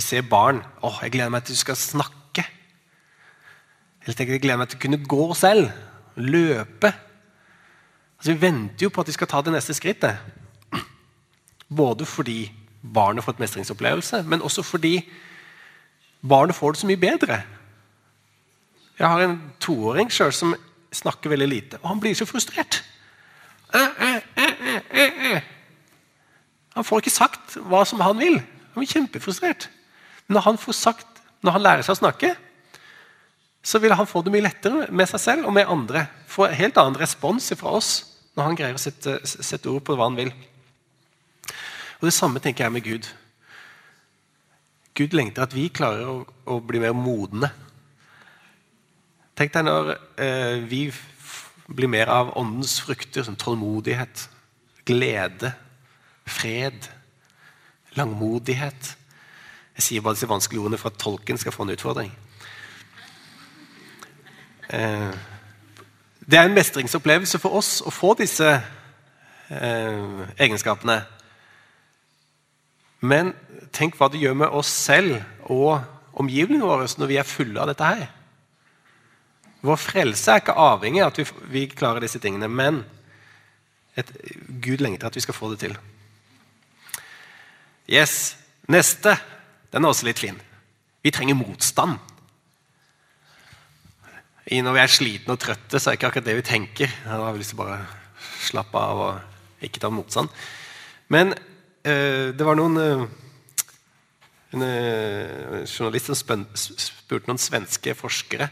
vi 0.00 0.06
ser 0.06 0.24
barn. 0.24 0.62
'Å, 0.82 1.02
jeg 1.02 1.12
gleder 1.12 1.32
meg 1.32 1.44
til 1.44 1.54
du 1.54 1.60
skal 1.60 1.76
snakke.' 1.76 2.46
Eller 4.02 4.16
tenker 4.16 4.32
jeg 4.32 4.42
gleder 4.46 4.58
meg 4.62 4.70
til 4.72 4.78
å 4.78 4.84
kunne 4.86 5.04
gå 5.04 5.34
selv. 5.36 5.70
Løpe. 6.16 6.92
Altså, 8.18 8.32
vi 8.32 8.40
venter 8.40 8.86
jo 8.86 8.90
på 8.90 9.00
at 9.00 9.06
de 9.06 9.12
skal 9.12 9.28
ta 9.28 9.42
det 9.44 9.52
neste 9.52 9.76
skrittet. 9.76 10.16
Både 11.68 12.06
fordi 12.08 12.50
barnet 12.80 13.24
får 13.24 13.36
et 13.36 13.42
mestringsopplevelse, 13.44 14.22
men 14.24 14.42
også 14.42 14.62
fordi 14.64 14.94
barnet 16.24 16.56
får 16.56 16.72
det 16.72 16.80
så 16.80 16.88
mye 16.88 17.00
bedre. 17.00 17.42
Jeg 18.98 19.08
har 19.08 19.20
en 19.24 19.52
toåring 19.60 20.10
selv 20.12 20.32
som 20.32 20.54
snakker 20.92 21.30
veldig 21.30 21.48
lite, 21.48 21.78
og 21.82 21.88
han 21.88 22.00
blir 22.00 22.16
så 22.16 22.24
frustrert. 22.26 22.82
Han 26.74 26.84
får 26.84 27.04
ikke 27.04 27.14
sagt 27.14 27.56
hva 27.68 27.84
som 27.84 28.00
han 28.00 28.18
vil. 28.18 28.40
Han 28.40 28.80
blir 28.80 28.90
kjempefrustrert. 28.90 29.70
Når 30.30 30.46
han 30.46 30.58
får 30.60 30.76
sagt, 30.78 31.20
når 31.42 31.56
han 31.56 31.64
lærer 31.64 31.86
seg 31.86 31.96
å 31.96 32.00
snakke, 32.04 32.34
så 33.62 33.80
vil 33.82 33.92
han 33.96 34.08
få 34.08 34.22
det 34.24 34.32
mye 34.32 34.46
lettere 34.46 34.86
med 34.94 35.08
seg 35.10 35.20
selv 35.20 35.48
og 35.48 35.54
med 35.56 35.68
andre. 35.68 36.06
Få 36.30 36.48
helt 36.54 36.78
annen 36.80 36.98
respons 37.00 37.50
fra 37.58 37.74
oss 37.80 37.90
når 38.38 38.46
han 38.46 38.58
greier 38.58 38.78
å 38.78 38.80
sette, 38.80 39.18
sette, 39.26 39.68
ord 39.68 39.82
på 39.84 39.96
hva 39.98 40.06
han 40.08 40.18
vil. 40.20 40.30
Og 42.00 42.06
Det 42.06 42.14
samme 42.16 42.40
tenker 42.40 42.64
jeg 42.64 42.72
med 42.72 42.86
Gud. 42.86 43.08
Gud 44.96 45.16
lengter 45.16 45.44
at 45.44 45.56
vi 45.56 45.66
klarer 45.68 46.06
å, 46.08 46.22
å 46.46 46.60
bli 46.64 46.80
mer 46.80 46.94
modne. 46.96 47.50
Tenk 49.36 49.52
deg 49.54 49.66
når 49.66 49.92
eh, 50.20 50.62
vi 50.68 50.84
blir 51.70 51.90
mer 51.90 52.10
av 52.12 52.32
åndens 52.38 52.78
frukter, 52.84 53.24
som 53.26 53.36
tålmodighet, 53.38 54.24
glede, 54.88 55.52
fred, 56.26 56.88
langmodighet 57.98 58.94
jeg 59.80 59.86
sier 59.86 60.04
bare 60.04 60.18
disse 60.18 60.28
vanskelige 60.28 60.60
ordene 60.60 60.78
for 60.80 60.92
at 60.92 61.00
tolken 61.00 61.40
skal 61.40 61.54
få 61.54 61.64
en 61.64 61.72
utfordring. 61.72 62.12
Eh, 64.70 65.12
det 66.30 66.38
er 66.38 66.46
en 66.46 66.54
mestringsopplevelse 66.54 67.40
for 67.42 67.56
oss 67.58 67.80
å 67.82 67.90
få 67.90 68.12
disse 68.20 68.50
eh, 69.48 70.20
egenskapene. 70.36 71.00
Men 73.00 73.32
tenk 73.72 73.96
hva 73.96 74.10
det 74.12 74.20
gjør 74.20 74.36
med 74.42 74.52
oss 74.60 74.68
selv 74.68 75.16
og 75.48 75.80
omgivelsene 76.20 76.68
våre 76.68 76.88
når 77.00 77.10
vi 77.10 77.18
er 77.18 77.28
fulle 77.28 77.62
av 77.62 77.70
dette 77.72 77.88
her. 77.88 78.04
Vår 79.64 79.80
frelse 79.80 80.32
er 80.32 80.42
ikke 80.44 80.56
avhengig 80.60 81.02
av 81.04 81.12
at 81.12 81.34
vi, 81.52 81.66
klarer 81.72 82.04
disse 82.04 82.20
tingene, 82.20 82.48
men 82.48 82.82
et, 83.98 84.08
Gud 84.62 84.80
lengter 84.84 85.08
at 85.08 85.16
vi 85.16 85.24
skal 85.24 85.36
få 85.36 85.50
det 85.52 85.60
til. 85.64 85.74
Yes. 87.90 88.36
Neste 88.70 89.16
den 89.70 89.84
er 89.84 89.92
også 89.92 90.08
litt 90.08 90.20
fin. 90.22 90.38
Vi 91.04 91.12
trenger 91.14 91.38
motstand. 91.38 91.98
Når 94.50 94.74
vi 94.74 94.82
er 94.82 94.90
slitne 94.90 95.36
og 95.36 95.40
trøtte, 95.40 95.78
så 95.78 95.90
er 95.90 95.94
det 95.94 96.00
ikke 96.00 96.08
akkurat 96.10 96.26
det 96.26 96.36
vi 96.40 96.46
tenker. 96.48 96.94
Da 97.04 97.20
har 97.22 97.32
vi 97.36 97.42
lyst 97.42 97.54
til 97.54 97.60
å 97.60 97.62
bare 97.62 97.84
slappe 98.42 98.82
av 98.82 99.02
og 99.04 99.64
ikke 99.64 99.82
ta 99.82 99.92
motstand. 99.92 100.32
Men 101.12 101.34
øh, 101.86 102.32
det 102.34 102.46
var 102.46 102.58
noen 102.58 102.76
øh, 102.80 103.04
en 104.52 104.62
øh, 104.66 105.62
journalist 105.64 106.10
som 106.10 106.44
spurte 106.58 107.30
noen 107.30 107.38
svenske 107.38 107.94
forskere 107.94 108.50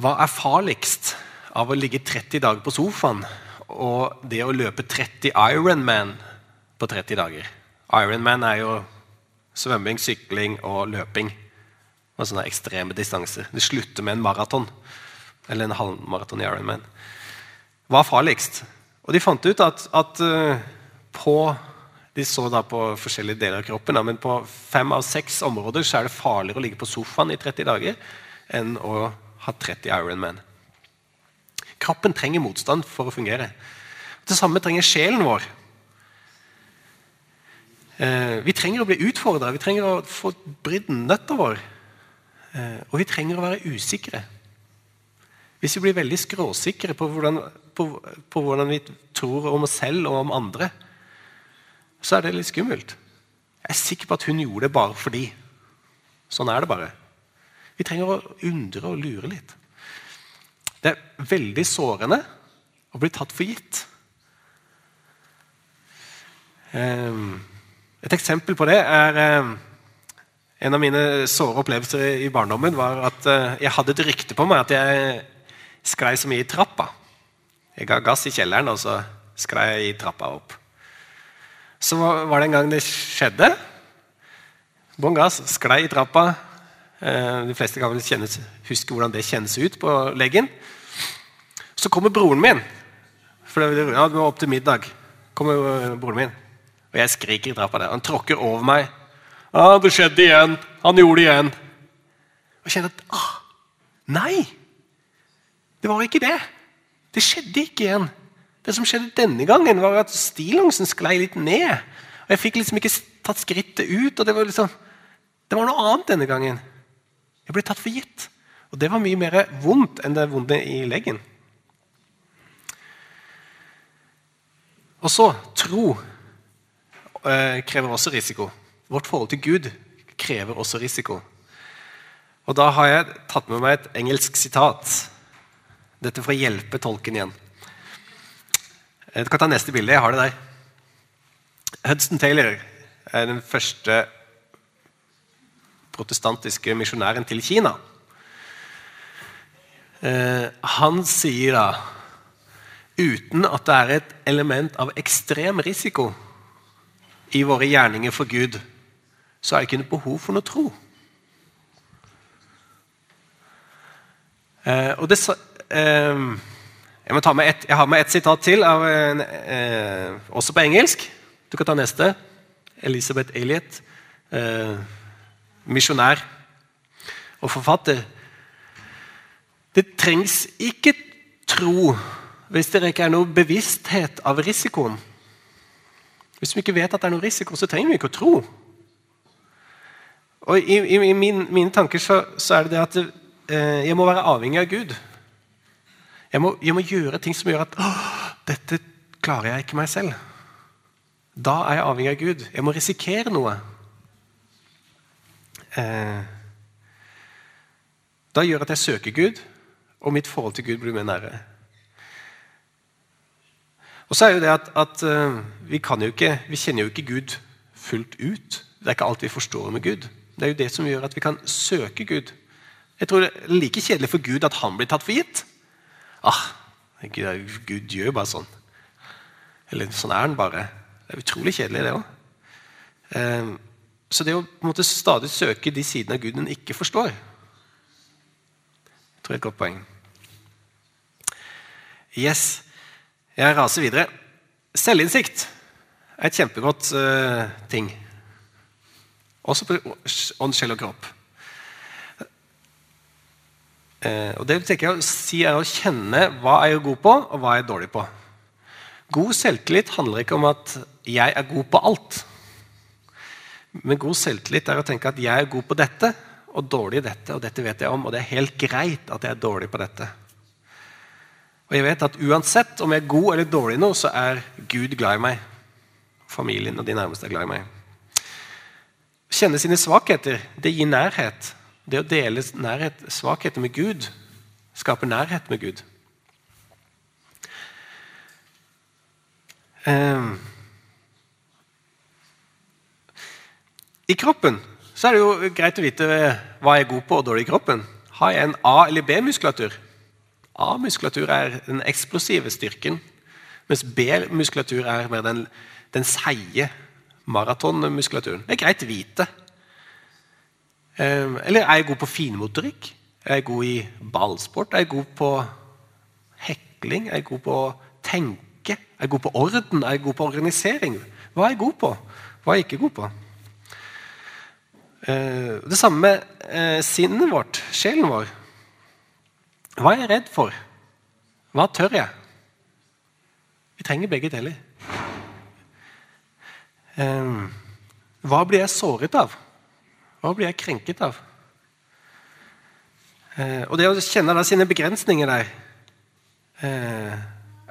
hva 0.00 0.14
er 0.22 0.30
farligst 0.32 1.14
av 1.58 1.70
å 1.70 1.76
ligge 1.76 2.00
30 2.00 2.40
dager 2.40 2.62
på 2.64 2.72
sofaen 2.72 3.24
og 3.70 4.22
det 4.30 4.40
å 4.44 4.54
løpe 4.54 4.86
30 4.86 5.34
Ironman 5.34 6.14
på 6.80 6.88
30 6.88 7.18
dager. 7.18 7.50
Ironman 7.92 8.46
er 8.46 8.60
jo 8.62 8.78
svømming, 9.60 10.00
sykling 10.00 10.58
og 10.66 10.90
løping. 10.94 11.30
Og 12.16 12.28
sånne 12.28 12.46
ekstreme 12.48 12.96
distanser. 12.96 13.48
Det 13.52 13.64
slutter 13.64 14.04
med 14.04 14.18
en 14.18 14.24
maraton. 14.24 14.68
Eller 15.48 15.68
en 15.68 15.76
halvmaraton 15.78 16.42
i 16.42 16.46
Ironman. 16.46 16.84
Hva 17.90 18.02
er 18.02 18.08
farligst? 18.08 18.62
Og 19.06 19.16
de 19.16 19.22
fant 19.22 19.46
ut 19.46 19.64
at, 19.64 19.86
at 19.96 20.20
uh, 20.22 20.60
på 21.16 21.36
De 22.14 22.24
så 22.26 22.48
da 22.50 22.60
på 22.66 22.78
forskjellige 22.98 23.38
deler 23.38 23.60
av 23.60 23.66
kroppen, 23.68 23.96
men 24.04 24.16
på 24.18 24.40
fem 24.44 24.90
av 24.92 25.04
seks 25.06 25.38
områder 25.46 25.84
så 25.86 26.00
er 26.00 26.08
det 26.08 26.12
farligere 26.12 26.58
å 26.58 26.64
ligge 26.64 26.78
på 26.80 26.88
sofaen 26.90 27.30
i 27.30 27.38
30 27.38 27.68
dager 27.68 27.94
enn 28.50 28.72
å 28.82 29.12
ha 29.44 29.52
30 29.54 29.86
Ironman. 29.94 30.40
Kroppen 31.80 32.12
trenger 32.12 32.42
motstand 32.42 32.82
for 32.84 33.08
å 33.08 33.14
fungere. 33.14 33.52
Det 34.26 34.36
samme 34.36 34.60
trenger 34.60 34.84
sjelen 34.84 35.22
vår. 35.24 35.46
Eh, 38.00 38.38
vi 38.46 38.54
trenger 38.56 38.80
å 38.80 38.88
bli 38.88 38.96
utfordra, 39.10 39.50
vi 39.52 39.60
trenger 39.60 39.84
å 39.84 39.96
få 40.08 40.32
brydd 40.64 40.88
nøtta 40.88 41.36
vår. 41.36 41.58
Eh, 42.56 42.78
og 42.88 42.94
vi 43.02 43.06
trenger 43.08 43.36
å 43.36 43.44
være 43.44 43.74
usikre. 43.74 44.22
Hvis 45.60 45.76
vi 45.76 45.82
blir 45.84 45.98
veldig 45.98 46.16
skråsikre 46.22 46.96
på 46.96 47.10
hvordan, 47.12 47.42
på, 47.76 47.84
på 48.00 48.42
hvordan, 48.46 48.72
vi 48.72 48.78
tror 49.12 49.50
om 49.50 49.66
oss 49.68 49.76
selv 49.82 50.08
og 50.08 50.22
om 50.22 50.32
andre, 50.32 50.70
så 52.00 52.16
er 52.16 52.24
det 52.24 52.38
litt 52.38 52.48
skummelt. 52.48 52.96
Jeg 53.60 53.74
er 53.74 53.80
sikker 53.82 54.08
på 54.08 54.16
at 54.16 54.24
hun 54.30 54.40
gjorde 54.40 54.64
det 54.64 54.72
bare 54.72 54.96
fordi. 54.96 55.26
Sånn 56.32 56.48
er 56.48 56.64
det 56.64 56.72
bare. 56.72 56.88
Vi 57.76 57.84
trenger 57.84 58.14
å 58.14 58.34
undre 58.48 58.94
og 58.94 59.04
lure 59.04 59.28
litt. 59.28 59.52
Det 60.80 60.94
er 60.94 61.28
veldig 61.28 61.66
sårende 61.68 62.22
å 62.96 63.02
bli 63.02 63.12
tatt 63.12 63.36
for 63.36 63.44
gitt. 63.44 63.84
Um, 66.72 67.42
et 68.00 68.14
eksempel 68.16 68.56
på 68.56 68.68
det 68.68 68.78
er 68.80 69.18
eh, 69.20 69.50
En 70.60 70.76
av 70.76 70.80
mine 70.80 71.24
såre 71.28 71.62
opplevelser 71.62 72.20
i 72.20 72.28
barndommen 72.32 72.76
var 72.76 72.98
at 73.08 73.26
eh, 73.28 73.54
jeg 73.64 73.72
hadde 73.72 73.94
et 73.94 74.02
rykte 74.10 74.36
på 74.36 74.44
meg 74.44 74.60
at 74.60 74.74
jeg 74.74 75.22
sklei 75.88 76.12
så 76.20 76.28
mye 76.28 76.44
i 76.44 76.48
trappa. 76.48 76.90
Jeg 77.78 77.88
ga 77.88 77.96
gass 78.04 78.26
i 78.28 78.32
kjelleren, 78.34 78.68
og 78.68 78.76
så 78.76 78.98
sklei 79.40 79.64
jeg 79.70 79.86
i 79.86 79.94
trappa 79.96 80.28
opp. 80.36 80.52
Så 81.80 81.96
var 81.96 82.34
det 82.36 82.50
en 82.50 82.56
gang 82.58 82.68
det 82.68 82.82
skjedde. 82.84 83.48
Bånn 85.00 85.16
gass, 85.16 85.40
sklei 85.48 85.86
i 85.86 85.88
trappa. 85.88 86.26
Eh, 87.00 87.48
de 87.48 87.56
fleste 87.56 87.80
kan 87.80 87.88
vel 87.88 88.28
huske 88.68 88.92
hvordan 88.92 89.16
det 89.16 89.24
kjennes 89.24 89.56
ut 89.56 89.80
på 89.80 89.96
leggen. 90.12 90.52
Så 91.72 91.88
kommer 91.88 92.12
broren 92.12 92.44
min. 92.44 92.60
For 93.48 93.64
det 93.64 93.88
var 93.96 94.20
opp 94.26 94.44
til 94.44 94.52
middag. 94.52 94.84
kommer 95.32 95.96
broren 95.96 96.20
min. 96.20 96.36
Og 96.90 96.98
jeg 96.98 97.10
skriker 97.10 97.52
i 97.52 97.54
trappa 97.54 97.78
der. 97.78 97.92
Han 97.94 98.02
tråkker 98.02 98.36
over 98.38 98.62
meg. 98.66 98.88
Ah, 99.52 99.78
'Det 99.78 99.92
skjedde 99.92 100.22
igjen. 100.22 100.58
Han 100.82 100.96
gjorde 100.96 101.20
det 101.20 101.28
igjen.' 101.28 101.54
Og 102.60 102.64
jeg 102.64 102.72
kjenner 102.72 102.90
at 102.90 103.04
ah, 103.10 103.42
Nei! 104.06 104.46
Det 105.82 105.88
var 105.88 106.02
ikke 106.02 106.20
det. 106.20 106.38
Det 107.14 107.22
skjedde 107.22 107.62
ikke 107.62 107.84
igjen. 107.84 108.10
Det 108.66 108.74
som 108.74 108.84
skjedde 108.84 109.14
denne 109.16 109.46
gangen, 109.46 109.80
var 109.80 110.02
at 110.02 110.10
stillongsen 110.12 110.86
sklei 110.86 111.18
litt 111.18 111.36
ned. 111.36 111.80
Og 112.26 112.34
Jeg 112.34 112.38
fikk 112.38 112.56
liksom 112.60 112.76
ikke 112.76 112.92
tatt 113.24 113.38
skrittet 113.38 113.88
ut. 113.88 114.20
og 114.20 114.26
det 114.26 114.34
var 114.34 114.44
liksom, 114.44 114.68
Det 115.48 115.58
var 115.58 115.66
noe 115.66 115.92
annet 115.92 116.06
denne 116.06 116.26
gangen. 116.26 116.60
Jeg 117.46 117.54
ble 117.54 117.62
tatt 117.62 117.78
for 117.78 117.90
gitt. 117.90 118.28
Og 118.70 118.78
det 118.78 118.90
var 118.90 119.02
mye 119.02 119.16
mer 119.16 119.48
vondt 119.62 120.04
enn 120.04 120.14
det 120.14 120.30
vonde 120.30 120.54
i 120.62 120.84
leggen. 120.86 121.18
Og 125.00 125.10
så 125.10 125.32
tro 125.56 125.96
krever 127.22 127.92
også 127.92 128.10
risiko. 128.14 128.50
Vårt 128.88 129.06
forhold 129.06 129.28
til 129.30 129.42
Gud 129.42 129.70
krever 130.18 130.56
også 130.58 130.78
risiko. 130.80 131.20
Og 132.46 132.56
Da 132.56 132.70
har 132.74 132.86
jeg 132.86 133.06
tatt 133.30 133.48
med 133.48 133.60
meg 133.62 133.76
et 133.76 134.00
engelsk 134.00 134.36
sitat. 134.36 135.10
Dette 136.02 136.22
for 136.24 136.32
å 136.32 136.38
hjelpe 136.40 136.80
tolken 136.80 137.18
igjen. 137.18 137.34
Du 139.14 139.28
kan 139.30 139.42
ta 139.42 139.46
neste 139.50 139.72
bilde. 139.74 139.92
Jeg 139.92 140.00
har 140.00 140.14
det 140.14 140.24
der. 140.24 140.34
Hudson 141.86 142.18
Taylor 142.18 142.56
er 143.12 143.26
den 143.26 143.42
første 143.42 144.04
protestantiske 145.94 146.74
misjonæren 146.74 147.26
til 147.28 147.42
Kina. 147.44 147.74
Eh, 150.00 150.48
han 150.78 151.02
sier 151.04 151.54
da 151.54 151.66
uten 152.96 153.44
at 153.44 153.66
det 153.66 153.76
er 153.76 153.94
et 153.98 154.14
element 154.28 154.76
av 154.80 154.92
ekstrem 154.98 155.60
risiko 155.64 156.08
i 157.32 157.42
våre 157.46 157.66
gjerninger 157.66 158.10
for 158.10 158.28
Gud, 158.28 158.60
så 159.40 159.56
er 159.56 159.60
det 159.60 159.68
ikke 159.70 159.82
noe 159.82 159.90
behov 159.90 160.18
for 160.20 160.36
noe 160.36 160.44
tro. 160.46 160.66
Eh, 164.66 164.92
og 164.98 165.08
det, 165.08 165.18
eh, 165.70 166.24
jeg, 167.06 167.16
et, 167.16 167.68
jeg, 167.68 167.76
har 167.76 167.86
med 167.86 168.00
ett 168.00 168.12
sitat 168.12 168.42
til, 168.44 168.64
av, 168.64 168.84
eh, 168.84 170.12
også 170.28 170.52
på 170.52 170.60
engelsk. 170.60 171.06
Du 171.52 171.56
kan 171.56 171.66
ta 171.66 171.74
neste. 171.74 172.14
Elisabeth 172.82 173.30
Elliot, 173.34 173.82
eh, 174.32 174.76
misjonær 175.64 176.22
og 177.40 177.50
forfatter. 177.50 178.02
Det 179.74 179.96
trengs 179.96 180.46
ikke 180.58 180.94
tro 181.46 181.94
hvis 182.50 182.66
det 182.72 182.82
ikke 182.90 183.06
er 183.06 183.12
noe 183.12 183.28
bevissthet 183.30 184.22
av 184.26 184.40
risikoen. 184.42 184.96
Hvis 186.40 186.56
vi 186.56 186.64
ikke 186.64 186.74
vet 186.74 186.88
at 186.88 186.96
det 186.96 187.08
er 187.08 187.12
noen 187.12 187.22
risiko, 187.22 187.56
så 187.56 187.68
trenger 187.68 187.92
vi 187.92 187.98
ikke 188.00 188.08
å 188.08 188.16
tro. 188.16 188.32
Og 190.48 190.56
I, 190.56 190.78
i, 190.80 190.96
i 191.10 191.12
min, 191.12 191.44
mine 191.52 191.72
tanker 191.74 192.00
så, 192.00 192.22
så, 192.40 192.56
er 192.56 192.66
det 192.66 192.72
det 192.72 192.80
at 192.80 192.96
eh, 193.52 193.82
jeg 193.86 193.96
må 193.98 194.06
være 194.08 194.24
avhengig 194.24 194.62
av 194.62 194.70
Gud. 194.70 194.94
Jeg 196.32 196.40
må, 196.40 196.54
jeg 196.64 196.74
må 196.74 196.84
gjøre 196.86 197.20
ting 197.20 197.36
som 197.36 197.50
gjør 197.52 197.66
at 197.66 197.76
dette 198.48 198.80
klarer 199.20 199.52
jeg 199.52 199.66
ikke 199.66 199.80
meg 199.82 199.92
selv. 199.92 200.16
Da 201.36 201.58
er 201.68 201.78
jeg 201.78 201.86
avhengig 201.90 202.14
av 202.14 202.20
Gud. 202.24 202.46
Jeg 202.54 202.64
må 202.64 202.74
risikere 202.74 203.34
noe. 203.34 203.54
Eh, 205.76 206.24
da 208.32 208.46
gjør 208.46 208.64
at 208.64 208.72
jeg 208.72 208.84
søker 208.86 209.14
Gud, 209.14 209.44
og 210.00 210.16
mitt 210.16 210.30
forhold 210.30 210.56
til 210.56 210.70
Gud 210.70 210.80
blir 210.80 210.96
mer 210.96 211.04
nære. 211.04 211.36
Og 214.10 214.16
så 214.16 214.26
er 214.26 214.34
jo 214.34 214.40
det 214.42 214.50
at, 214.50 214.70
at 214.76 215.02
uh, 215.06 215.38
vi, 215.70 215.78
ikke, 215.78 216.40
vi, 216.48 216.56
kjenner 216.56 216.82
jo 216.82 216.90
ikke 216.90 217.06
Gud 217.06 217.36
fullt 217.74 218.16
ut. 218.18 218.64
Det 218.80 218.86
er 218.86 218.96
ikke 218.96 219.06
alt 219.06 219.22
vi 219.22 219.28
forstår 219.28 219.70
med 219.70 219.82
Gud. 219.82 220.08
Det 220.34 220.42
er 220.42 220.50
jo 220.50 220.58
det 220.58 220.70
som 220.72 220.86
gjør 220.86 221.06
at 221.06 221.14
vi 221.14 221.20
kan 221.20 221.38
søke 221.46 222.04
Gud. 222.04 222.32
Jeg 223.00 223.08
tror 223.08 223.20
det 223.20 223.30
er 223.34 223.54
like 223.54 223.80
kjedelig 223.80 224.08
for 224.08 224.18
Gud 224.18 224.44
at 224.44 224.54
han 224.54 224.76
blir 224.76 224.88
tatt 224.90 225.04
for 225.06 225.14
gitt. 225.14 225.44
Ah, 226.24 226.42
Gud 227.14 227.86
gjør 227.88 228.10
jo 228.10 228.12
bare 228.12 228.28
sånn. 228.28 228.48
Eller 229.70 229.92
sånn 229.94 230.12
er 230.12 230.26
han 230.26 230.34
bare. 230.36 230.66
Det 231.06 231.14
er 231.14 231.22
utrolig 231.22 231.54
kjedelig, 231.54 231.84
det 231.86 231.92
òg. 231.94 232.02
Eh, 233.14 233.52
så 234.10 234.26
det 234.26 234.34
å 234.34 234.42
på 234.42 234.66
en 234.66 234.72
måte 234.72 234.84
stadig 234.86 235.30
søke 235.30 235.70
de 235.70 235.84
sidene 235.86 236.18
av 236.18 236.24
Gud 236.24 236.40
en 236.40 236.50
ikke 236.50 236.74
forstår, 236.74 237.14
tror 239.22 239.36
jeg 239.36 239.38
er 239.38 239.40
et 239.40 239.46
godt 239.46 239.60
poeng. 239.60 239.78
Yes. 242.18 242.69
Jeg 243.40 243.56
raser 243.56 243.80
videre. 243.80 244.02
Selvinnsikt 244.76 245.46
er 246.20 246.28
et 246.28 246.36
kjempegodt 246.36 246.90
uh, 246.92 247.46
ting. 247.72 247.86
Også 249.48 249.64
på 249.64 249.78
ånd, 249.80 250.52
sjel 250.52 250.74
og 250.74 250.82
kropp. 250.82 251.08
Uh, 254.04 254.36
og 254.36 254.44
Det 254.44 254.58
tenker 254.68 254.90
jeg 254.90 254.92
å 254.92 255.08
si 255.08 255.40
er 255.48 255.56
å 255.56 255.64
kjenne 255.64 256.26
hva 256.42 256.58
jeg 256.68 256.76
er 256.76 256.84
god 256.84 257.00
på, 257.00 257.16
og 257.16 257.40
hva 257.40 257.56
jeg 257.56 257.64
er 257.64 257.70
dårlig 257.72 257.90
på. 257.96 258.04
God 259.16 259.32
selvtillit 259.38 259.96
handler 259.96 260.26
ikke 260.26 260.36
om 260.36 260.48
at 260.52 260.76
jeg 261.08 261.32
er 261.32 261.50
god 261.56 261.72
på 261.72 261.84
alt. 261.94 262.22
Men 263.80 264.04
god 264.04 264.20
selvtillit 264.20 264.68
er 264.68 264.82
å 264.82 264.86
tenke 264.86 265.14
at 265.14 265.22
jeg 265.22 265.32
er 265.32 265.48
god 265.48 265.64
på 265.64 265.80
dette 265.80 266.12
og 266.50 266.68
dårlig 266.68 267.00
i 267.00 267.08
dette, 267.08 267.32
og 267.32 267.40
dette 267.40 267.64
vet 267.64 267.86
jeg 267.86 267.94
om, 267.94 268.04
og 268.04 268.12
det 268.12 268.20
er 268.20 268.34
helt 268.34 268.60
greit 268.60 269.08
at 269.08 269.24
jeg 269.24 269.32
er 269.32 269.46
dårlig 269.48 269.72
på 269.72 269.80
dette. 269.80 270.16
Og 271.70 271.76
jeg 271.76 271.86
vet 271.86 272.02
at 272.02 272.16
uansett 272.18 272.80
om 272.82 272.90
jeg 272.90 273.04
er 273.04 273.10
god 273.12 273.28
eller 273.32 273.46
dårlig 273.46 273.76
nå, 273.78 273.92
så 273.94 274.10
er 274.10 274.42
Gud 274.68 274.96
glad 274.98 275.20
i 275.20 275.22
meg. 275.22 275.42
Familien 276.30 276.78
og 276.82 276.86
de 276.86 276.96
nærmeste 276.98 277.28
er 277.28 277.30
glad 277.30 277.46
i 277.46 277.50
meg. 277.52 277.68
Kjenne 279.30 279.60
sine 279.62 279.78
svakheter, 279.78 280.42
det 280.58 280.72
gir 280.74 280.90
nærhet. 280.90 281.52
Det 281.86 282.00
å 282.02 282.06
dele 282.06 282.42
nærhet, 282.58 283.04
svakheter 283.14 283.62
med 283.62 283.70
Gud 283.74 284.08
skaper 284.74 285.06
nærhet 285.06 285.46
med 285.50 285.62
Gud. 285.62 285.82
Um, 289.86 290.34
I 294.10 294.16
kroppen 294.18 294.58
så 294.94 295.08
er 295.08 295.16
det 295.16 295.22
jo 295.22 295.52
greit 295.56 295.78
å 295.78 295.84
vite 295.84 296.08
hva 296.60 296.74
jeg 296.76 296.84
er 296.84 296.90
god 296.90 297.06
på 297.06 297.20
og 297.20 297.28
dårlig 297.30 297.46
i 297.46 297.50
kroppen. 297.52 297.86
Har 298.18 298.34
jeg 298.34 298.48
en 298.48 298.58
A- 298.66 298.88
eller 298.90 299.06
B-muskulatur? 299.06 299.78
A-muskulatur 300.58 301.30
er 301.30 301.58
den 301.66 301.82
eksplosive 301.86 302.50
styrken, 302.50 303.00
mens 303.68 303.84
B-muskulatur 303.84 304.84
er 304.84 305.08
mer 305.08 305.22
den, 305.22 305.46
den 305.94 306.04
seige 306.04 306.70
maratonmuskulaturen. 307.30 308.42
Det 308.46 308.56
er 308.56 308.64
greit 308.64 308.82
å 308.82 308.88
vite. 308.88 309.26
Ehm, 311.00 311.38
eller 311.44 311.64
er 311.64 311.80
jeg 311.80 311.86
god 311.90 312.00
på 312.02 312.10
finmotorikk? 312.10 312.90
Er 313.24 313.38
jeg 313.38 313.44
god 313.44 313.64
i 313.64 313.76
ballsport? 314.12 314.74
Er 314.74 314.84
jeg 314.84 314.88
god 314.88 315.14
på 315.16 315.30
hekling? 316.48 317.08
Er 317.08 317.20
jeg 317.20 317.28
god 317.30 317.42
på 317.46 317.56
å 317.56 317.72
tenke? 318.02 318.76
Er 318.76 319.06
jeg 319.06 319.14
god 319.14 319.24
på 319.26 319.34
orden? 319.34 319.84
Er 319.84 319.96
jeg 319.96 320.02
god 320.02 320.18
på 320.18 320.28
organisering? 320.32 320.98
Hva 321.34 321.46
er 321.46 321.54
jeg 321.54 321.62
god 321.62 321.78
på? 321.80 321.94
Hva 322.44 322.52
er 322.52 322.60
jeg 322.60 322.66
ikke 322.66 322.82
god 322.82 322.96
på? 322.98 323.10
Ehm, 325.08 325.62
det 325.70 325.78
samme 325.78 326.00
med 326.00 326.28
eh, 326.48 326.82
sinnet 326.84 327.30
vårt, 327.30 327.62
sjelen 327.72 328.10
vår. 328.10 328.39
Hva 329.80 329.94
er 329.94 330.02
jeg 330.02 330.10
redd 330.10 330.26
for? 330.28 330.52
Hva 331.56 331.64
tør 331.72 331.94
jeg? 331.96 332.08
Vi 333.80 333.86
trenger 333.86 334.10
begge 334.12 334.28
deler. 334.28 334.58
Ehm, 337.00 337.46
hva 338.20 338.42
blir 338.44 338.60
jeg 338.60 338.74
såret 338.74 339.16
av? 339.16 339.32
Hva 340.20 340.34
blir 340.36 340.50
jeg 340.50 340.58
krenket 340.60 341.00
av? 341.06 341.16
Eh, 343.40 343.64
og 343.70 343.78
det 343.80 343.88
å 343.88 343.96
kjenne 344.04 344.36
da 344.36 344.44
sine 344.44 344.68
begrensninger 344.68 345.30
der 345.32 345.48
eh, 346.60 347.16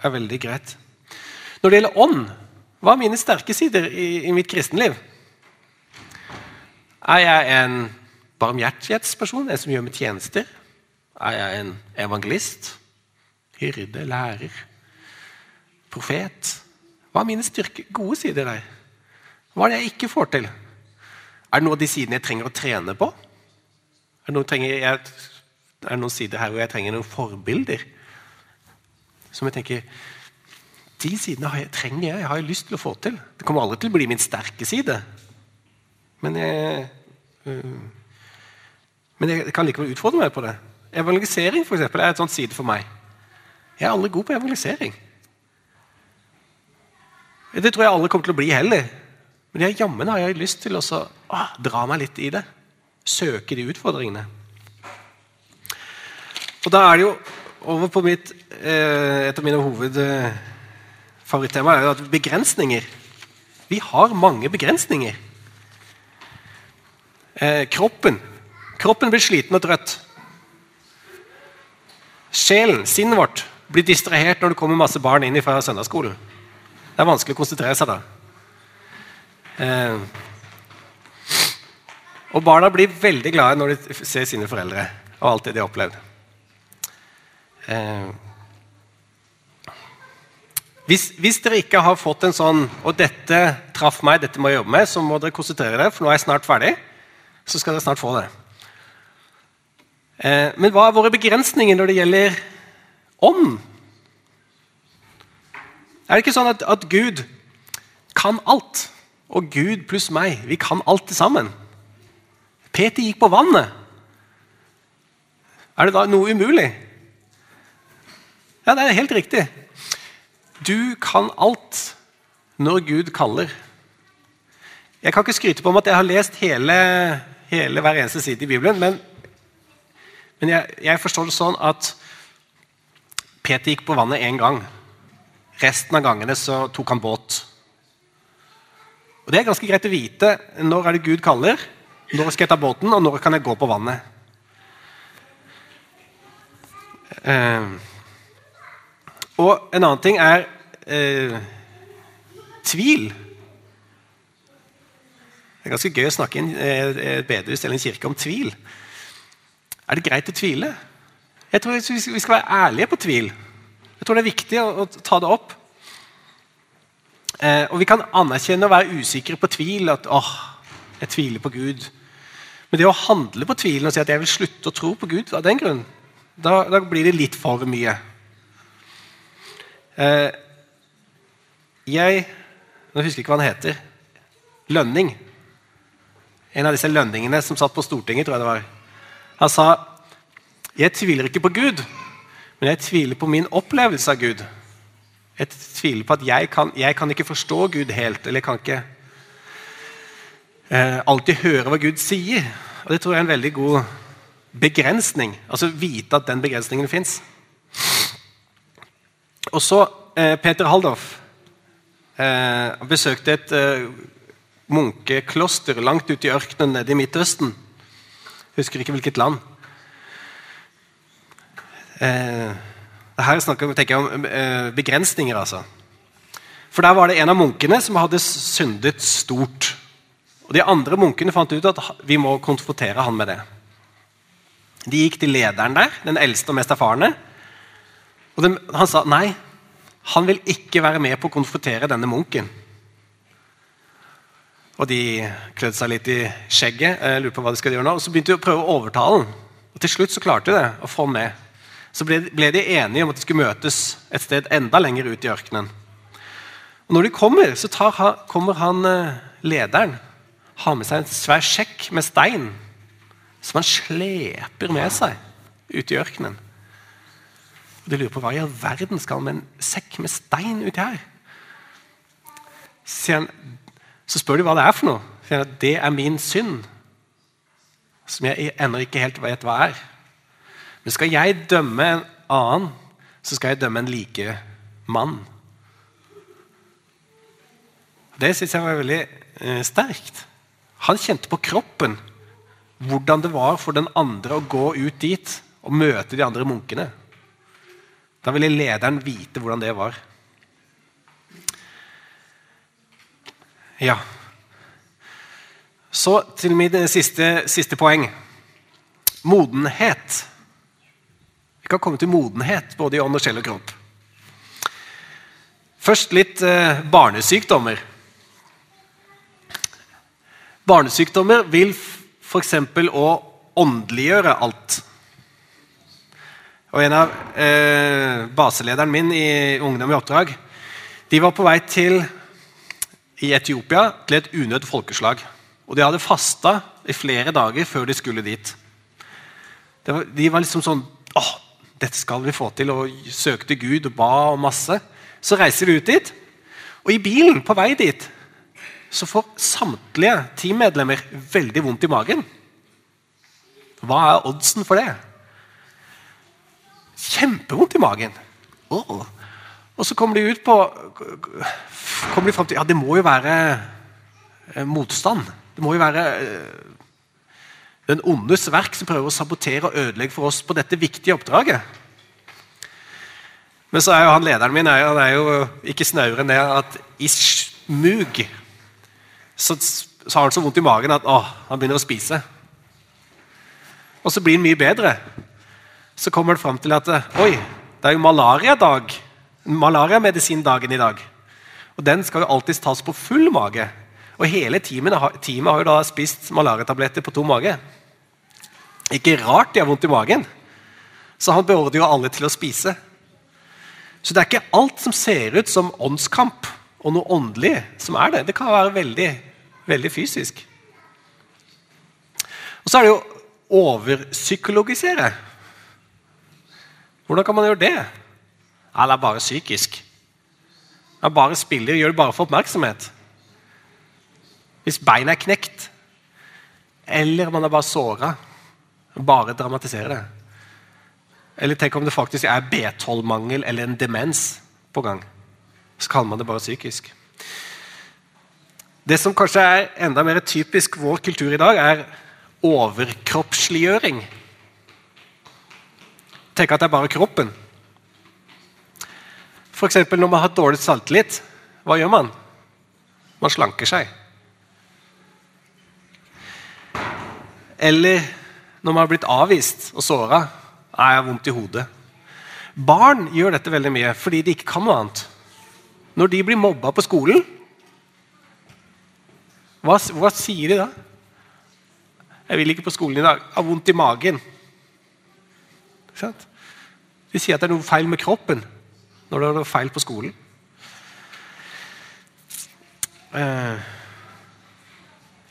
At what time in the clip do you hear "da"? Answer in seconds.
56.71-56.91, 77.89-77.99, 115.95-116.07, 176.37-176.61, 176.69-176.79, 298.23-298.33, 395.69-395.77, 470.61-470.69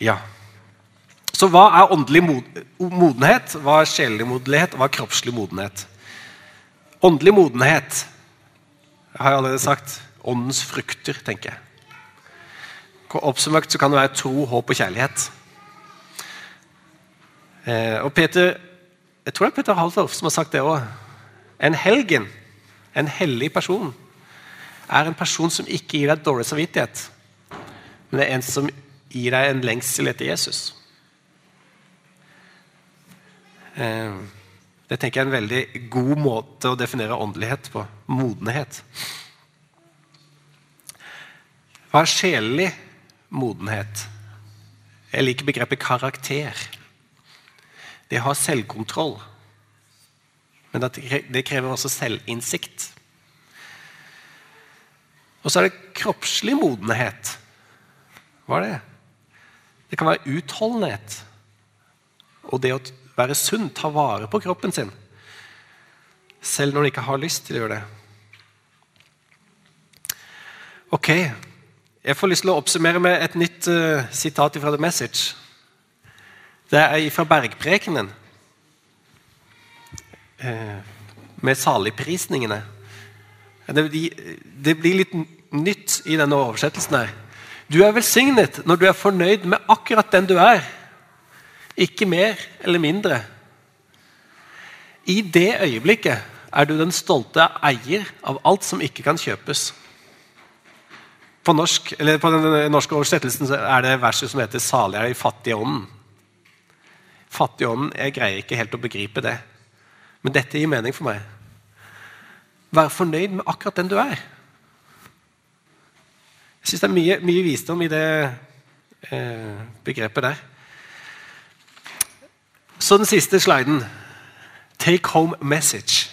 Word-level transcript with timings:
ja. 0.02 0.18
Så 1.30 1.46
hva 1.52 1.68
er 1.78 1.94
åndelig 1.94 2.24
modenhet, 2.26 3.54
hva 3.62 3.80
er 3.82 3.90
sjelelig 3.90 4.26
modenhet, 4.26 4.74
hva 4.74 4.88
er 4.88 4.96
kroppslig 4.96 5.34
modenhet? 5.34 5.86
Åndelig 7.06 7.34
modenhet 7.36 8.04
jeg 9.18 9.24
har 9.24 9.36
allerede 9.36 9.58
sagt 9.58 10.02
åndens 10.22 10.60
frukter, 10.62 11.16
tenker 11.26 11.50
jeg. 11.50 11.58
Oppsummert 13.18 13.72
så 13.72 13.78
kan 13.80 13.90
det 13.90 13.98
være 13.98 14.14
tro, 14.14 14.44
håp 14.46 14.70
og 14.70 14.76
kjærlighet. 14.76 15.30
Eh, 17.66 17.98
og 18.04 18.12
Peter, 18.12 18.56
Jeg 19.24 19.34
tror 19.34 19.46
det 19.46 19.52
er 19.52 19.56
Peter 19.56 19.74
Halvdorf 19.74 20.12
som 20.12 20.24
har 20.24 20.30
sagt 20.30 20.52
det 20.52 20.60
òg. 20.64 20.86
En 21.60 21.74
helgen, 21.74 22.28
en 22.98 23.10
hellig 23.18 23.52
person, 23.54 23.92
er 24.88 25.08
en 25.08 25.16
person 25.16 25.52
som 25.52 25.68
ikke 25.68 26.00
gir 26.00 26.10
deg 26.10 26.24
dårlig 26.24 26.46
samvittighet, 26.48 27.04
men 28.08 28.20
det 28.20 28.26
er 28.26 28.34
en 28.36 28.44
som 28.44 28.68
gir 29.12 29.34
deg 29.34 29.50
en 29.50 29.64
lengsel 29.64 30.10
etter 30.10 30.30
Jesus. 30.30 30.72
Eh, 33.78 34.18
det 34.88 34.96
tenker 34.96 35.20
jeg 35.20 35.26
er 35.26 35.28
en 35.28 35.36
veldig 35.36 35.88
god 35.92 36.20
måte 36.24 36.72
å 36.72 36.78
definere 36.78 37.16
åndelighet 37.20 37.68
på. 37.72 37.84
Modenhet. 38.08 38.80
Hva 41.92 42.02
er 42.02 42.12
sjelelig 42.12 42.68
modenhet? 43.28 44.06
Jeg 45.12 45.24
liker 45.24 45.48
begrepet 45.48 45.80
karakter. 45.80 46.56
Det 48.08 48.20
har 48.24 48.36
selvkontroll. 48.36 49.18
Men 50.72 50.84
det 50.84 51.44
krever 51.48 51.70
også 51.72 51.90
selvinnsikt. 51.92 52.90
Og 55.42 55.52
så 55.52 55.60
er 55.60 55.68
det 55.68 55.94
kroppslig 55.96 56.56
modenhet. 56.58 57.36
Hva 58.48 58.58
er 58.58 58.66
det? 58.66 58.78
Det 59.88 59.98
kan 59.98 60.10
være 60.10 60.36
utholdenhet. 60.38 61.22
Og 62.52 62.60
det 62.60 62.74
å 62.74 62.80
være 63.16 63.36
sunn, 63.38 63.70
ta 63.74 63.90
vare 63.92 64.28
på 64.30 64.40
kroppen 64.44 64.74
sin. 64.74 64.90
Selv 66.44 66.74
når 66.74 66.84
de 66.84 66.92
ikke 66.92 67.06
har 67.08 67.20
lyst 67.20 67.46
til 67.46 67.58
å 67.58 67.62
gjøre 67.62 67.78
det. 67.78 67.84
Ok, 70.96 71.08
Jeg 72.08 72.16
får 72.16 72.30
lyst 72.30 72.44
til 72.44 72.50
å 72.52 72.60
oppsummere 72.60 73.00
med 73.02 73.20
et 73.20 73.34
nytt 73.36 73.66
uh, 73.68 74.06
sitat 74.14 74.54
fra 74.56 74.70
The 74.72 74.80
Message. 74.80 75.34
Det 76.70 76.78
er 76.78 77.10
fra 77.12 77.26
Bergprekenen, 77.28 78.08
med 80.38 81.58
saligprisningene. 81.58 82.62
Det, 83.68 83.84
det 84.64 84.74
blir 84.80 85.00
litt 85.02 85.14
nytt 85.52 86.02
i 86.06 86.16
denne 86.18 86.36
oversettelsen. 86.36 86.96
her. 86.96 87.10
Du 87.68 87.82
er 87.84 87.92
velsignet 87.92 88.62
når 88.66 88.80
du 88.80 88.86
er 88.88 88.96
fornøyd 88.96 89.44
med 89.44 89.66
akkurat 89.68 90.12
den 90.12 90.28
du 90.28 90.36
er. 90.40 90.62
Ikke 91.76 92.08
mer 92.08 92.38
eller 92.64 92.80
mindre. 92.80 93.20
I 95.08 95.20
det 95.22 95.60
øyeblikket 95.62 96.24
er 96.52 96.64
du 96.64 96.78
den 96.78 96.92
stolte 96.92 97.44
eier 97.64 98.08
av 98.24 98.40
alt 98.48 98.64
som 98.64 98.80
ikke 98.80 99.04
kan 99.04 99.20
kjøpes. 99.20 99.70
På, 101.44 101.52
norsk, 101.56 101.94
på 101.96 102.30
den 102.32 102.72
norske 102.72 102.96
oversettelsen 102.96 103.52
er 103.52 103.84
det 103.84 104.00
verset 104.02 104.30
som 104.30 104.40
heter 104.40 104.58
'Salig 104.58 104.98
er 104.98 105.08
de 105.08 105.14
fattige 105.14 105.56
ånden'. 105.56 105.86
Fattig 107.28 107.68
ånden, 107.68 107.92
Jeg 107.96 108.14
greier 108.14 108.36
ikke 108.36 108.56
helt 108.56 108.74
å 108.74 108.80
begripe 108.80 109.20
det. 109.20 109.38
Men 110.22 110.34
dette 110.34 110.58
gir 110.58 110.70
mening 110.70 110.94
for 110.94 111.08
meg. 111.08 111.22
Vær 112.74 112.90
fornøyd 112.92 113.38
med 113.38 113.46
akkurat 113.46 113.78
den 113.78 113.90
du 113.90 113.96
er. 114.00 114.18
Jeg 116.58 116.72
syns 116.72 116.82
det 116.82 116.88
er 116.88 116.96
mye, 116.96 117.18
mye, 117.24 117.42
visdom 117.46 117.82
i 117.82 117.88
det 117.88 118.04
eh, 119.10 119.60
begrepet 119.84 120.26
der. 120.26 120.42
Så 122.78 122.98
den 122.98 123.06
siste 123.08 123.40
sliden. 123.40 123.84
Take 124.78 125.08
home 125.08 125.34
message. 125.40 126.10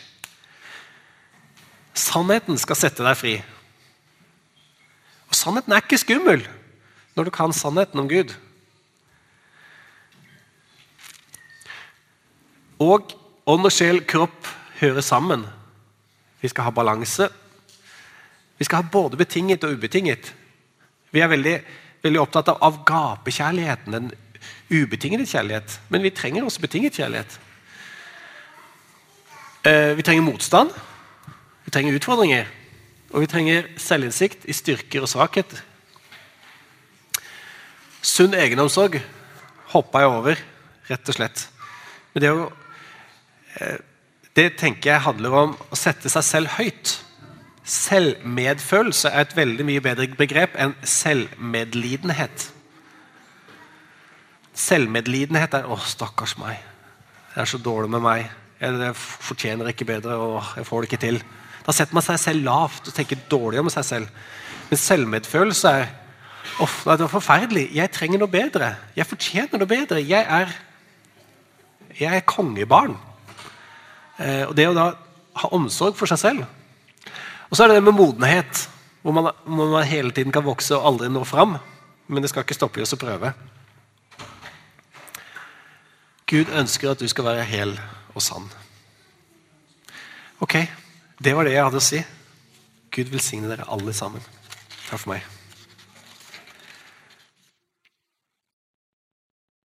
Sannheten 1.93 2.58
skal 2.58 2.80
sette 2.80 3.03
deg 3.03 3.18
fri. 3.18 3.36
Og 5.30 5.36
Sannheten 5.36 5.74
er 5.74 5.84
ikke 5.84 5.99
skummel 6.01 6.47
når 7.16 7.28
du 7.28 7.32
kan 7.36 7.53
sannheten 7.53 7.99
om 7.99 8.10
Gud. 8.10 8.34
Og 12.80 13.24
ånd 13.46 13.68
og 13.68 13.74
sjel, 13.74 14.02
kropp 14.08 14.48
hører 14.80 15.06
sammen. 15.06 15.46
Vi 16.41 16.50
skal 16.52 16.68
ha 16.68 16.74
balanse. 16.76 17.30
Vi 18.58 18.66
skal 18.66 18.82
ha 18.82 18.91
både 18.91 19.18
betinget 19.20 19.64
og 19.64 19.76
ubetinget. 19.78 20.32
Vi 21.12 21.22
er 21.24 21.32
veldig, 21.32 21.56
veldig 22.04 22.22
opptatt 22.22 22.52
av 22.56 22.82
gapekjærligheten, 22.88 23.96
den 23.96 24.12
ubetinget 24.70 25.30
kjærlighet, 25.30 25.80
men 25.89 26.04
vi 26.04 26.14
trenger 26.14 26.46
også 26.46 26.62
betinget 26.62 26.98
kjærlighet. 26.98 27.39
Eh, 29.66 29.93
vi 29.98 30.04
trenger 30.06 30.26
motstand, 30.26 30.74
vi 31.66 31.72
trenger 31.74 31.96
utfordringer, 31.98 32.50
og 33.14 33.24
vi 33.24 33.30
trenger 33.30 33.70
selvinnsikt 33.82 34.46
i 34.46 34.54
styrker 34.54 35.06
og 35.06 35.10
svakhet. 35.10 35.56
Sunn 38.06 38.36
egenomsorg 38.38 39.00
hoppa 39.74 40.04
jeg 40.04 40.12
over, 40.12 40.43
rett 40.89 41.10
og 41.10 41.18
slett. 41.18 41.48
Men 42.14 42.22
det, 42.22 42.30
eh, 42.30 42.64
det 44.36 44.49
tenker 44.60 44.91
jeg 44.91 45.06
handler 45.06 45.36
om 45.39 45.53
å 45.72 45.80
sette 45.80 46.12
seg 46.12 46.26
selv 46.28 46.56
høyt. 46.58 46.97
Selvmedfølelse 47.66 49.10
er 49.10 49.26
et 49.26 49.36
veldig 49.38 49.66
mye 49.66 49.82
bedre 49.82 50.08
begrep 50.18 50.58
enn 50.62 50.76
selvmedlidenhet. 50.86 52.51
Selvmedlidenhet 54.56 55.53
er 55.53 55.64
'Å, 55.64 55.80
stakkars 55.80 56.38
meg. 56.38 56.60
Jeg 57.36 57.41
er 57.41 57.45
så 57.45 57.58
dårlig 57.58 57.89
med 57.89 58.01
meg. 58.01 58.30
Jeg 58.62 58.95
fortjener 58.95 59.68
ikke 59.68 59.86
bedre. 59.86 60.16
og 60.16 60.43
jeg 60.56 60.66
får 60.66 60.82
det 60.82 60.91
ikke 60.91 61.08
til.' 61.08 61.24
Da 61.66 61.72
setter 61.72 61.93
man 61.93 62.03
seg 62.03 62.20
selv 62.20 62.43
lavt 62.43 62.88
og 62.88 62.93
tenker 62.93 63.18
dårlig 63.30 63.60
om 63.60 63.70
seg 63.70 63.86
selv. 63.86 64.08
Men 64.70 64.78
selvmedfølelse 64.78 65.70
er 65.70 65.88
Uff, 66.62 66.84
det 66.86 66.99
var 66.99 67.08
forferdelig. 67.08 67.70
Jeg 67.76 67.91
trenger 67.91 68.22
noe 68.22 68.32
bedre. 68.32 68.76
Jeg 68.95 69.08
fortjener 69.10 69.60
noe 69.60 69.68
bedre. 69.68 69.99
Jeg 70.08 70.26
er, 70.30 70.53
jeg 71.99 72.16
er 72.16 72.20
kongebarn. 72.20 72.95
Eh, 74.20 74.43
og 74.47 74.55
Det 74.55 74.68
å 74.70 74.76
da 74.76 74.91
ha 75.41 75.49
omsorg 75.55 75.97
for 75.99 76.09
seg 76.09 76.22
selv. 76.22 76.45
Og 77.49 77.57
så 77.57 77.66
er 77.66 77.72
det 77.72 77.80
det 77.80 77.88
med 77.88 77.97
modenhet, 77.97 78.68
hvor 79.03 79.13
man, 79.13 79.30
hvor 79.45 79.72
man 79.74 79.86
hele 79.86 80.11
tiden 80.11 80.34
kan 80.34 80.45
vokse 80.45 80.76
og 80.78 80.88
aldri 80.89 81.09
nå 81.11 81.24
fram. 81.28 81.57
Men 82.07 82.24
det 82.24 82.32
skal 82.32 82.45
ikke 82.45 82.57
stoppe 82.57 82.80
i 82.80 82.86
oss 82.86 82.95
å 82.95 83.01
prøve. 83.01 83.34
Gud 86.26 86.49
ønsker 86.49 86.91
at 86.91 87.01
du 87.03 87.07
skal 87.09 87.28
være 87.28 87.45
hel 87.45 87.76
og 88.16 88.24
sann. 88.24 88.49
Ok, 90.41 90.57
det 91.22 91.36
var 91.38 91.45
det 91.45 91.53
jeg 91.53 91.68
hadde 91.68 91.84
å 91.84 91.86
si. 91.86 92.01
Gud 92.95 93.13
velsigne 93.13 93.51
dere 93.51 93.70
alle 93.70 93.93
sammen. 93.93 94.24
Takk 94.89 95.01
for 95.01 95.13
meg. 95.13 95.35